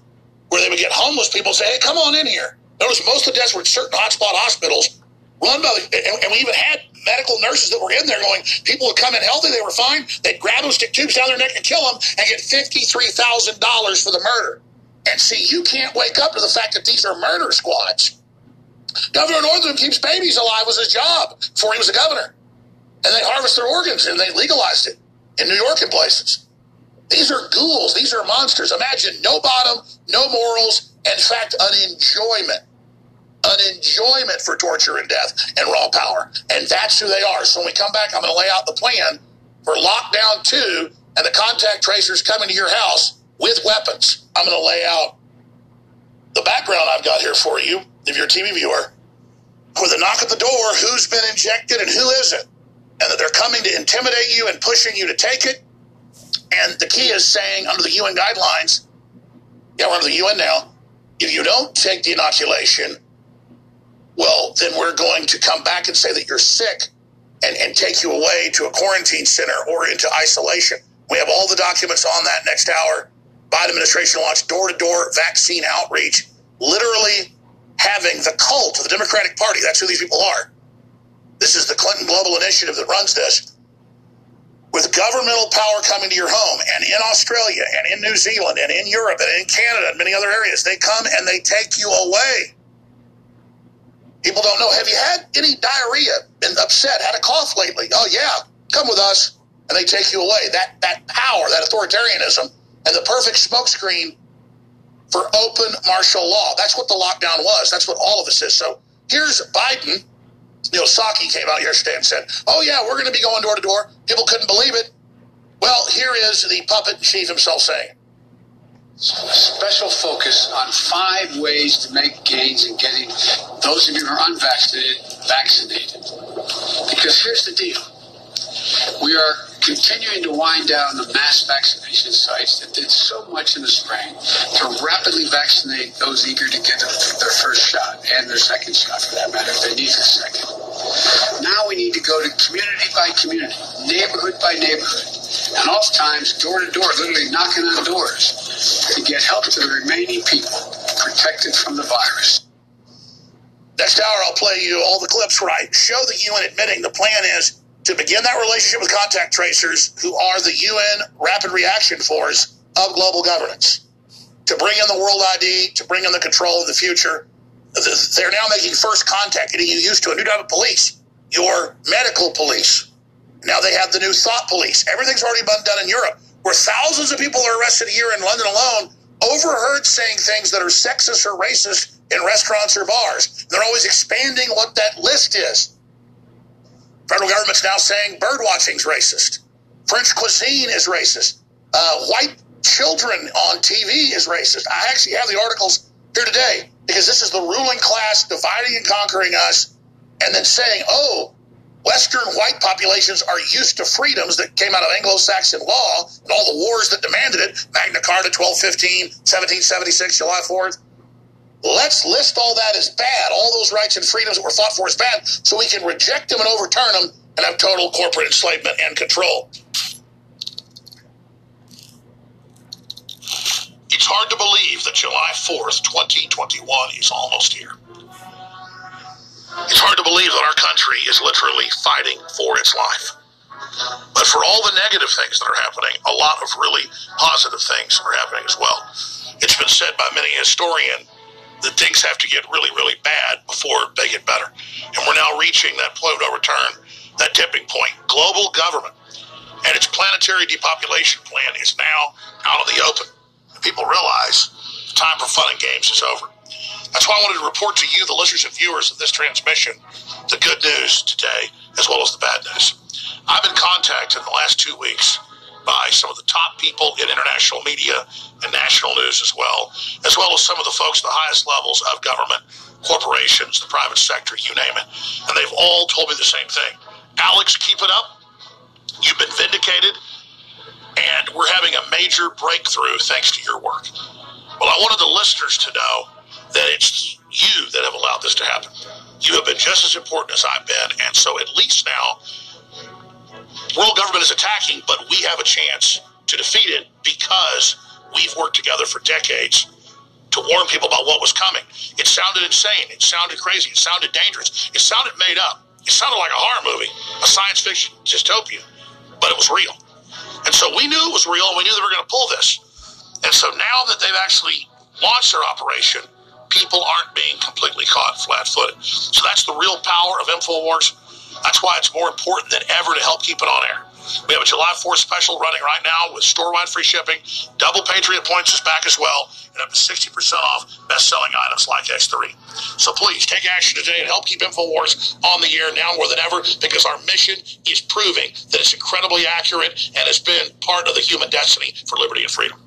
where 0.50 0.62
they 0.62 0.70
would 0.70 0.80
get 0.80 0.92
homeless 0.92 1.30
people 1.30 1.54
say, 1.54 1.66
hey, 1.66 1.80
come 1.80 1.98
on 1.98 2.16
in 2.16 2.26
here. 2.26 2.58
Notice 2.82 3.06
most 3.06 3.28
of 3.28 3.34
the 3.34 3.40
deaths 3.40 3.54
were 3.54 3.62
at 3.62 3.68
certain 3.68 3.98
hotspot 3.98 4.36
hospitals 4.36 5.00
run 5.42 5.62
by, 5.62 5.72
and 5.94 6.32
we 6.32 6.40
even 6.40 6.54
had 6.54 6.82
medical 7.06 7.40
nurses 7.40 7.70
that 7.72 7.80
were 7.80 7.92
in 7.92 8.06
there 8.06 8.20
going, 8.20 8.42
people 8.66 8.88
would 8.88 8.98
come 8.98 9.16
in 9.16 9.22
healthy, 9.22 9.50
they 9.52 9.62
were 9.62 9.72
fine. 9.72 10.06
They'd 10.24 10.40
grab 10.40 10.64
them, 10.64 10.72
stick 10.72 10.92
tubes 10.92 11.16
down 11.16 11.30
their 11.30 11.38
neck 11.38 11.52
and 11.56 11.64
kill 11.64 11.80
them 11.88 12.00
and 12.18 12.28
get 12.28 12.40
$53,000 12.40 14.04
for 14.04 14.12
the 14.12 14.20
murder. 14.20 14.62
And 15.10 15.19
see, 15.19 15.45
you 15.50 15.63
can't 15.63 15.95
wake 15.95 16.19
up 16.19 16.34
to 16.34 16.39
the 16.39 16.48
fact 16.48 16.74
that 16.74 16.86
these 16.86 17.06
are 17.06 17.17
murder 17.17 17.52
squads. 17.52 18.22
Governor 19.13 19.41
Northam 19.41 19.76
keeps 19.76 19.98
babies 19.98 20.38
alive 20.38 20.63
was 20.65 20.78
his 20.78 20.93
job 20.93 21.39
before 21.54 21.74
he 21.74 21.80
was 21.80 21.89
a 21.89 21.93
governor. 21.93 22.36
And 23.06 23.13
they 23.15 23.22
harvest 23.24 23.56
their 23.56 23.67
organs 23.67 24.06
and 24.08 24.19
they 24.19 24.32
legalized 24.34 24.88
it 24.88 24.98
in 25.41 25.48
New 25.48 25.56
York 25.56 25.82
and 25.82 25.91
places. 25.91 26.48
These 27.10 27.32
are 27.32 27.50
ghouls. 27.54 27.95
These 27.95 28.13
are 28.13 28.24
monsters. 28.26 28.72
Imagine 28.72 29.15
no 29.24 29.39
bottom, 29.39 29.84
no 30.10 30.30
morals, 30.30 30.93
in 31.06 31.17
fact, 31.17 31.56
an 31.60 31.91
enjoyment. 31.91 32.62
An 33.45 33.76
enjoyment 33.76 34.41
for 34.41 34.58
torture 34.58 34.98
and 34.98 35.08
death 35.08 35.34
and 35.58 35.72
raw 35.72 35.89
power. 35.93 36.32
And 36.52 36.67
that's 36.67 37.00
who 37.00 37.08
they 37.08 37.22
are. 37.22 37.45
So 37.45 37.62
when 37.62 37.67
we 37.67 37.74
come 37.74 37.91
back, 37.93 38.13
I'm 38.13 38.22
going 38.22 38.34
to 38.34 38.38
lay 38.38 38.50
out 38.52 38.65
the 38.65 38.74
plan 38.74 39.19
for 39.63 39.76
lockdown 39.76 40.43
two 40.43 40.89
and 41.15 41.26
the 41.26 41.32
contact 41.32 41.82
tracers 41.82 42.22
coming 42.22 42.50
to 42.50 42.54
your 42.54 42.69
house 42.69 43.18
with 43.39 43.60
weapons. 43.65 44.28
I'm 44.36 44.45
going 44.45 44.58
to 44.58 44.65
lay 44.65 44.86
out 44.88 45.17
the 46.34 46.41
background 46.41 46.84
I've 46.95 47.04
got 47.04 47.21
here 47.21 47.34
for 47.34 47.60
you, 47.60 47.82
if 48.06 48.15
you're 48.15 48.25
a 48.25 48.30
TV 48.30 48.54
viewer, 48.54 48.93
with 49.82 49.93
a 49.95 49.99
knock 49.99 50.21
at 50.21 50.30
the 50.30 50.36
door, 50.36 50.73
who's 50.75 51.08
been 51.08 51.23
injected 51.30 51.80
and 51.80 51.89
who 51.89 52.10
isn't. 52.10 52.45
And 53.02 53.12
that 53.12 53.17
they're 53.17 53.30
coming 53.30 53.62
to 53.63 53.75
intimidate 53.75 54.38
you 54.38 54.47
and 54.47 54.60
pushing 54.62 54.95
you 54.95 55.08
to 55.08 55.15
take 55.15 55.45
it. 55.45 55.63
And 56.52 56.78
the 56.80 56.88
key 56.88 57.08
is 57.08 57.25
saying, 57.25 57.67
under 57.67 57.82
the 57.82 57.91
UN 57.91 58.15
guidelines, 58.15 58.86
yeah, 59.78 59.88
we're 59.88 59.95
under 59.95 60.08
the 60.08 60.15
UN 60.15 60.38
now, 60.38 60.71
if 61.19 61.34
you 61.34 61.43
don't 61.43 61.73
take 61.75 62.04
the 62.04 62.12
inoculation, 62.12 62.97
well, 64.17 64.54
then 64.60 64.78
we're 64.78 64.95
going 64.95 65.25
to 65.28 65.39
come 65.39 65.63
back 65.63 65.88
and 65.88 65.95
say 65.95 66.13
that 66.13 66.28
you're 66.28 66.39
sick 66.39 66.89
and, 67.43 67.56
and 67.58 67.73
take 67.75 68.04
you 68.04 68.12
away 68.12 68.49
to 68.54 68.65
a 68.65 68.71
quarantine 68.71 69.25
center 69.25 69.54
or 69.69 69.88
into 69.88 70.10
isolation. 70.21 70.78
We 71.10 71.17
have 71.17 71.30
all 71.30 71.47
the 71.47 71.56
documents 71.56 72.06
on 72.06 72.23
that 72.25 72.41
next 72.45 72.69
hour. 72.69 73.10
Biden 73.50 73.70
administration 73.70 74.22
launched 74.22 74.48
door 74.48 74.70
to 74.70 74.78
door 74.78 75.12
vaccine 75.16 75.64
outreach, 75.68 76.28
literally 76.60 77.34
having 77.78 78.18
the 78.24 78.36
cult 78.38 78.78
of 78.78 78.84
the 78.84 78.90
Democratic 78.90 79.38
Party. 79.38 79.60
That's 79.64 79.80
who 79.80 79.88
these 79.88 80.00
people 80.02 80.22
are. 80.22 80.52
This 81.40 81.56
is 81.56 81.68
the 81.68 81.76
Clinton 81.76 82.06
Global 82.06 82.36
Initiative 82.38 82.76
that 82.76 82.88
runs 82.88 83.14
this. 83.14 83.56
With 84.72 84.94
governmental 84.94 85.50
power 85.50 85.82
coming 85.82 86.10
to 86.12 86.16
your 86.16 86.30
home, 86.30 86.60
and 86.76 86.86
in 86.86 87.00
Australia, 87.10 87.64
and 87.80 87.94
in 87.94 88.02
New 88.02 88.16
Zealand, 88.16 88.60
and 88.62 88.72
in 88.72 88.86
Europe, 88.86 89.18
and 89.20 89.42
in 89.42 89.48
Canada, 89.48 89.88
and 89.90 89.98
many 89.98 90.14
other 90.14 90.30
areas, 90.30 90.64
they 90.64 90.78
come 90.78 91.06
and 91.18 91.28
they 91.28 91.40
take 91.40 91.80
you 91.80 91.90
away. 91.90 92.54
People 94.22 94.44
don't 94.44 94.60
know. 94.60 94.70
Have 94.72 94.88
you 94.88 94.96
had 94.96 95.26
any 95.36 95.56
diarrhea, 95.56 96.30
been 96.40 96.54
upset, 96.62 97.02
had 97.02 97.16
a 97.16 97.22
cough 97.22 97.58
lately? 97.58 97.88
Oh, 97.94 98.08
yeah, 98.12 98.46
come 98.72 98.88
with 98.88 99.00
us. 99.00 99.40
And 99.70 99.78
they 99.78 99.86
take 99.86 100.12
you 100.14 100.22
away. 100.22 100.50
That, 100.52 100.76
that 100.82 101.08
power, 101.08 101.46
that 101.50 101.64
authoritarianism, 101.70 102.52
and 102.86 102.96
the 102.96 103.04
perfect 103.06 103.38
smokescreen 103.38 104.15
for 105.12 105.28
open 105.36 105.74
martial 105.88 106.28
law. 106.30 106.54
That's 106.58 106.78
what 106.78 106.88
the 106.88 106.94
lockdown 106.94 107.44
was. 107.44 107.72
That's 107.72 107.88
what 107.88 107.98
all 108.00 108.20
of 108.20 108.26
this 108.26 108.42
is. 108.42 108.54
So 108.54 108.80
here's 109.10 109.42
Biden. 109.54 110.04
You 110.72 110.80
know, 110.80 110.86
Psaki 110.86 111.32
came 111.34 111.48
out 111.50 111.62
yesterday 111.62 111.96
and 111.96 112.06
said, 112.06 112.28
oh, 112.48 112.62
yeah, 112.62 112.84
we're 112.84 112.94
going 112.94 113.06
to 113.06 113.12
be 113.12 113.22
going 113.22 113.42
door 113.42 113.56
to 113.56 113.62
door. 113.62 113.89
People 114.08 114.26
couldn't 114.26 114.48
believe 114.48 114.76
it. 114.76 114.92
Well, 115.62 115.86
here 115.92 116.12
is 116.30 116.48
the 116.48 116.62
puppet 116.68 117.02
chief 117.02 117.28
himself 117.28 117.62
saying. 117.62 117.96
Special 118.96 119.89
focus 119.89 120.52
on 120.54 120.72
five 120.72 121.38
ways 121.38 121.78
to 121.78 121.94
make 121.94 122.24
gains 122.26 122.65
in 122.65 122.76
getting 122.76 123.08
those 123.63 123.88
of 123.88 123.96
you 123.96 124.06
who 124.06 124.12
are 124.12 124.20
unvaccinated 124.28 124.98
vaccinated. 125.28 126.02
Because 126.89 127.22
here's 127.24 127.46
the 127.46 127.54
deal 127.56 127.80
we 129.02 129.15
are 129.15 129.49
continuing 129.69 130.23
to 130.25 130.34
wind 130.34 130.65
down 130.65 130.97
the 130.97 131.05
mass 131.13 131.45
vaccination 131.45 132.12
sites 132.12 132.58
that 132.58 132.73
did 132.73 132.89
so 132.89 133.21
much 133.29 133.55
in 133.55 133.62
the 133.62 133.69
spring 133.69 134.17
to 134.58 134.65
rapidly 134.82 135.29
vaccinate 135.29 135.93
those 136.01 136.25
eager 136.25 136.49
to 136.49 136.58
get 136.65 136.82
their 136.82 137.36
first 137.38 137.69
shot 137.69 138.01
and 138.17 138.25
their 138.25 138.41
second 138.41 138.73
shot, 138.73 138.97
for 138.97 139.13
that 139.13 139.29
matter, 139.29 139.53
if 139.53 139.62
they 139.62 139.75
need 139.77 139.93
a 139.93 140.01
second. 140.01 140.49
Now 141.45 141.69
we 141.69 141.77
need 141.77 141.93
to 141.93 142.01
go 142.01 142.17
to 142.17 142.29
community 142.41 142.89
by 142.97 143.13
community, 143.13 143.62
neighborhood 143.86 144.41
by 144.41 144.58
neighborhood, 144.58 145.05
and 145.62 145.69
oftentimes 145.69 146.41
door 146.41 146.65
to 146.65 146.71
door, 146.73 146.89
literally 146.97 147.29
knocking 147.29 147.69
on 147.69 147.86
doors 147.86 148.89
to 148.97 149.05
get 149.05 149.21
help 149.21 149.45
to 149.45 149.60
the 149.60 149.69
remaining 149.86 150.25
people 150.25 150.49
protected 150.97 151.53
from 151.53 151.77
the 151.77 151.86
virus. 151.86 152.49
Next 153.77 154.01
hour, 154.01 154.17
I'll 154.25 154.34
play 154.34 154.65
you 154.65 154.82
all 154.82 154.99
the 154.99 155.08
clips 155.08 155.39
where 155.41 155.51
I 155.51 155.69
show 155.71 155.95
the 156.10 156.17
UN 156.34 156.49
admitting 156.49 156.82
the 156.82 156.89
plan 156.89 157.21
is 157.38 157.59
to 157.86 157.96
begin 157.96 158.24
that 158.24 158.39
relationship 158.42 158.82
with 158.82 158.92
contact 158.92 159.34
tracers 159.34 159.94
who 160.02 160.15
are 160.15 160.39
the 160.42 160.54
UN 160.54 161.08
rapid 161.20 161.52
reaction 161.52 162.00
force 162.00 162.56
of 162.78 162.96
global 162.96 163.24
governance. 163.24 163.82
To 164.48 164.56
bring 164.58 164.74
in 164.82 164.88
the 164.88 165.00
world 165.00 165.22
ID, 165.36 165.72
to 165.76 165.86
bring 165.86 166.06
in 166.06 166.12
the 166.12 166.20
control 166.20 166.62
of 166.62 166.68
the 166.68 166.74
future. 166.74 167.28
They're 167.74 168.32
now 168.32 168.48
making 168.50 168.74
first 168.74 169.06
contact, 169.08 169.52
getting 169.52 169.68
you 169.68 169.78
used 169.78 170.04
to 170.04 170.12
a 170.12 170.15
new 170.15 170.24
type 170.24 170.39
of 170.39 170.48
police, 170.48 170.98
your 171.32 171.78
medical 171.88 172.32
police. 172.32 172.92
Now 173.46 173.60
they 173.62 173.74
have 173.74 173.92
the 173.92 174.00
new 174.00 174.12
thought 174.12 174.48
police. 174.50 174.86
Everything's 174.92 175.24
already 175.24 175.46
been 175.46 175.63
done 175.63 175.84
in 175.84 175.89
Europe, 175.89 176.20
where 176.42 176.54
thousands 176.56 177.12
of 177.12 177.20
people 177.20 177.42
are 177.42 177.60
arrested 177.62 177.89
a 177.89 177.94
year 177.94 178.12
in 178.18 178.24
London 178.24 178.48
alone, 178.48 178.94
overheard 179.32 179.86
saying 179.86 180.18
things 180.18 180.52
that 180.52 180.62
are 180.62 180.74
sexist 180.74 181.26
or 181.26 181.39
racist 181.39 181.98
in 182.12 182.26
restaurants 182.26 182.76
or 182.76 182.86
bars. 182.86 183.46
They're 183.50 183.63
always 183.63 183.86
expanding 183.86 184.50
what 184.50 184.76
that 184.76 184.98
list 185.00 185.36
is. 185.36 185.78
Federal 187.10 187.30
government's 187.30 187.63
now 187.63 187.78
saying 187.78 188.19
bird 188.19 188.39
watching's 188.43 188.86
racist. 188.86 189.39
French 189.88 190.13
cuisine 190.15 190.69
is 190.69 190.88
racist. 190.88 191.39
Uh, 191.74 192.06
white 192.06 192.36
children 192.63 193.28
on 193.50 193.58
TV 193.58 194.15
is 194.15 194.28
racist. 194.28 194.65
I 194.69 194.88
actually 194.89 195.15
have 195.15 195.28
the 195.28 195.39
articles 195.39 195.89
here 196.13 196.26
today 196.26 196.69
because 196.86 197.08
this 197.08 197.24
is 197.24 197.32
the 197.32 197.41
ruling 197.41 197.80
class 197.80 198.28
dividing 198.28 198.78
and 198.78 198.86
conquering 198.86 199.32
us 199.36 199.76
and 200.24 200.36
then 200.36 200.45
saying, 200.45 200.84
oh, 200.88 201.34
Western 201.84 202.28
white 202.36 202.60
populations 202.62 203.24
are 203.24 203.39
used 203.39 203.78
to 203.78 203.86
freedoms 203.86 204.38
that 204.38 204.56
came 204.56 204.76
out 204.76 204.84
of 204.84 204.89
Anglo 204.95 205.15
Saxon 205.15 205.62
law 205.62 206.10
and 206.22 206.32
all 206.32 206.54
the 206.54 206.60
wars 206.60 206.89
that 206.89 207.02
demanded 207.02 207.41
it 207.41 207.65
Magna 207.74 208.02
Carta, 208.02 208.30
1215, 208.30 209.10
1776, 209.26 210.17
July 210.17 210.41
4th. 210.48 210.78
Let's 211.63 212.06
list 212.06 212.38
all 212.38 212.56
that 212.56 212.76
as 212.78 212.89
bad, 212.91 213.32
all 213.34 213.52
those 213.52 213.74
rights 213.74 213.98
and 213.98 214.06
freedoms 214.06 214.38
that 214.38 214.43
were 214.43 214.50
fought 214.50 214.74
for 214.74 214.88
as 214.88 214.95
bad, 214.95 215.28
so 215.28 215.58
we 215.58 215.67
can 215.67 215.86
reject 215.86 216.30
them 216.30 216.39
and 216.39 216.48
overturn 216.48 216.93
them 216.93 217.12
and 217.38 217.45
have 217.45 217.58
total 217.58 217.91
corporate 217.91 218.28
enslavement 218.28 218.80
and 218.82 218.95
control. 218.95 219.50
It's 223.91 224.06
hard 224.08 224.30
to 224.30 224.38
believe 224.38 224.84
that 224.86 224.95
July 224.95 225.32
4th, 225.36 225.84
2021 225.84 226.63
is 226.98 227.12
almost 227.12 227.52
here. 227.52 227.76
It's 229.67 229.84
hard 229.84 229.98
to 229.98 230.04
believe 230.08 230.32
that 230.32 230.45
our 230.48 230.56
country 230.56 231.04
is 231.12 231.19
literally 231.19 231.67
fighting 231.84 232.15
for 232.39 232.56
its 232.56 232.72
life. 232.72 233.19
But 234.15 234.24
for 234.32 234.39
all 234.48 234.63
the 234.63 234.80
negative 234.88 235.12
things 235.12 235.39
that 235.43 235.52
are 235.52 235.60
happening, 235.67 236.00
a 236.08 236.15
lot 236.15 236.39
of 236.39 236.48
really 236.56 236.88
positive 237.19 237.60
things 237.60 238.00
are 238.00 238.15
happening 238.24 238.48
as 238.48 238.56
well. 238.56 238.88
It's 239.43 239.60
been 239.60 239.67
said 239.67 240.00
by 240.00 240.08
many 240.15 240.32
historians 240.39 241.12
that 241.62 241.74
things 241.76 242.02
have 242.02 242.17
to 242.17 242.28
get 242.28 242.48
really, 242.52 242.69
really 242.76 242.95
bad 243.04 243.45
before 243.48 243.91
they 243.98 244.10
get 244.10 244.26
better. 244.26 244.45
And 244.48 245.02
we're 245.08 245.15
now 245.15 245.38
reaching 245.38 245.76
that 245.78 245.95
Pluto 245.95 246.32
return, 246.34 246.82
that 247.17 247.34
tipping 247.34 247.65
point. 247.67 247.91
Global 248.08 248.52
government 248.52 248.93
and 249.65 249.76
its 249.76 249.88
planetary 249.88 250.45
depopulation 250.45 251.22
plan 251.24 251.54
is 251.62 251.78
now 251.78 252.15
out 252.45 252.62
of 252.62 252.67
the 252.74 252.82
open. 252.84 253.08
People 253.62 253.84
realize 253.84 254.52
the 254.88 254.95
time 254.95 255.19
for 255.19 255.28
fun 255.28 255.52
and 255.52 255.60
games 255.60 255.91
is 255.91 256.02
over. 256.02 256.32
That's 256.93 257.08
why 257.08 257.15
I 257.19 257.24
wanted 257.24 257.39
to 257.39 257.45
report 257.45 257.76
to 257.78 257.88
you, 257.91 258.06
the 258.06 258.15
listeners 258.15 258.45
and 258.45 258.54
viewers 258.54 258.91
of 258.91 258.98
this 258.98 259.12
transmission, 259.12 259.74
the 260.30 260.38
good 260.38 260.63
news 260.63 261.04
today 261.04 261.52
as 261.78 261.88
well 261.88 262.02
as 262.02 262.12
the 262.12 262.19
bad 262.19 262.41
news. 262.54 262.76
I've 263.28 263.43
been 263.43 263.56
contacted 263.56 264.19
in 264.19 264.26
the 264.26 264.32
last 264.32 264.60
two 264.60 264.76
weeks 264.78 265.19
by 265.69 265.86
some 265.91 266.10
of 266.10 266.17
the 266.17 266.25
top 266.25 266.58
people 266.58 266.97
in 266.97 267.05
international 267.05 267.62
media 267.62 268.01
and 268.41 268.51
national 268.51 268.95
news 268.95 269.21
as 269.21 269.38
well, 269.38 269.69
as 270.03 270.17
well 270.17 270.34
as 270.34 270.41
some 270.41 270.58
of 270.58 270.65
the 270.65 270.73
folks 270.73 271.05
at 271.05 271.05
the 271.05 271.13
highest 271.13 271.45
levels 271.45 271.77
of 271.93 272.01
government, 272.01 272.41
corporations, 272.82 273.62
the 273.62 273.69
private 273.69 274.01
sector, 274.01 274.34
you 274.34 274.49
name 274.58 274.73
it. 274.73 274.88
And 275.29 275.38
they've 275.38 275.53
all 275.53 275.86
told 275.86 276.10
me 276.10 276.15
the 276.17 276.25
same 276.25 276.49
thing. 276.49 276.73
Alex, 277.21 277.53
keep 277.55 277.77
it 277.86 277.91
up. 277.93 278.17
You've 279.05 279.21
been 279.21 279.29
vindicated. 279.38 279.93
And 280.97 281.29
we're 281.38 281.53
having 281.53 281.77
a 281.77 281.86
major 281.93 282.34
breakthrough 282.34 282.97
thanks 283.05 283.29
to 283.38 283.39
your 283.45 283.62
work. 283.62 283.86
Well, 284.58 284.73
I 284.73 284.77
wanted 284.82 284.97
the 284.97 285.13
listeners 285.13 285.55
to 285.69 285.69
know 285.71 285.95
that 286.58 286.65
it's 286.73 287.21
you 287.29 287.69
that 287.77 287.86
have 287.86 287.93
allowed 287.93 288.25
this 288.25 288.34
to 288.41 288.43
happen. 288.43 288.73
You 289.21 289.38
have 289.38 289.45
been 289.45 289.62
just 289.62 289.86
as 289.86 289.95
important 289.95 290.34
as 290.34 290.43
I've 290.43 290.65
been. 290.65 290.97
And 291.05 291.15
so 291.15 291.39
at 291.39 291.53
least 291.55 291.86
now, 291.86 292.25
world 293.77 293.97
government 293.97 294.23
is 294.23 294.32
attacking, 294.32 294.82
but 294.88 295.05
we 295.10 295.17
have 295.23 295.39
a 295.39 295.43
chance 295.43 296.01
to 296.27 296.38
defeat 296.38 296.69
it 296.69 296.88
because 297.03 297.75
we've 298.15 298.36
worked 298.38 298.55
together 298.55 298.86
for 298.86 298.99
decades 299.01 299.67
to 300.32 300.41
warn 300.49 300.67
people 300.67 300.88
about 300.88 301.05
what 301.05 301.21
was 301.21 301.34
coming. 301.34 301.63
It 301.97 302.08
sounded 302.08 302.43
insane. 302.43 302.89
It 302.89 303.01
sounded 303.01 303.39
crazy. 303.39 303.71
It 303.71 303.77
sounded 303.77 304.12
dangerous. 304.12 304.69
It 304.73 304.82
sounded 304.82 305.13
made 305.17 305.38
up. 305.38 305.65
It 305.86 305.91
sounded 305.91 306.17
like 306.17 306.32
a 306.32 306.38
horror 306.38 306.75
movie, 306.75 306.91
a 307.23 307.27
science 307.27 307.62
fiction 307.62 307.95
dystopia, 308.05 308.62
but 309.21 309.32
it 309.32 309.38
was 309.38 309.49
real. 309.49 309.73
And 310.45 310.53
so 310.53 310.69
we 310.75 310.88
knew 310.88 311.01
it 311.10 311.13
was 311.13 311.25
real, 311.25 311.47
and 311.49 311.58
we 311.58 311.63
knew 311.63 311.73
they 311.73 311.82
were 311.82 311.89
going 311.89 312.05
to 312.05 312.12
pull 312.12 312.27
this. 312.29 312.60
And 313.23 313.34
so 313.34 313.49
now 313.58 313.84
that 313.88 313.99
they've 313.99 314.21
actually 314.23 314.67
launched 315.01 315.32
their 315.34 315.41
operation, 315.49 316.01
people 316.49 316.84
aren't 316.84 317.15
being 317.15 317.38
completely 317.41 317.86
caught 317.86 318.19
flat 318.21 318.47
footed. 318.47 318.82
So 318.84 319.21
that's 319.25 319.45
the 319.45 319.53
real 319.53 319.79
power 319.82 320.21
of 320.21 320.27
InfoWars. 320.27 320.93
That's 321.43 321.63
why 321.63 321.75
it's 321.78 321.93
more 321.93 322.10
important 322.10 322.52
than 322.52 322.62
ever 322.69 322.93
to 322.95 323.02
help 323.02 323.23
keep 323.23 323.38
it 323.41 323.47
on 323.47 323.63
air. 323.69 323.86
We 324.28 324.34
have 324.34 324.41
a 324.41 324.45
July 324.45 324.73
4th 324.73 324.97
special 324.97 325.38
running 325.39 325.62
right 325.62 325.82
now 325.84 326.13
with 326.13 326.23
store-wide 326.23 326.69
free 326.69 326.84
shipping. 326.84 327.17
Double 327.58 327.84
Patriot 327.84 328.25
points 328.25 328.54
is 328.54 328.62
back 328.62 328.88
as 328.88 328.97
well, 328.97 329.30
and 329.54 329.62
up 329.62 329.69
to 329.69 329.75
60% 329.75 330.10
off 330.34 330.65
best-selling 330.88 331.32
items 331.47 331.67
like 331.67 331.86
X3. 331.86 332.34
So 332.80 332.91
please 332.93 333.25
take 333.25 333.45
action 333.45 333.78
today 333.78 333.99
and 333.99 334.08
help 334.08 334.25
keep 334.25 334.41
InfoWars 334.41 335.23
on 335.23 335.41
the 335.41 335.54
air 335.54 335.73
now 335.73 335.93
more 335.95 336.08
than 336.08 336.19
ever 336.19 336.41
because 336.62 336.86
our 336.86 336.97
mission 337.06 337.36
is 337.69 337.82
proving 337.82 338.32
that 338.52 338.60
it's 338.60 338.73
incredibly 338.73 339.28
accurate 339.28 339.91
and 339.95 340.08
has 340.08 340.19
been 340.19 340.49
part 340.62 340.88
of 340.88 340.95
the 340.95 341.02
human 341.02 341.30
destiny 341.30 341.73
for 341.88 341.97
liberty 341.97 342.23
and 342.23 342.32
freedom. 342.32 342.58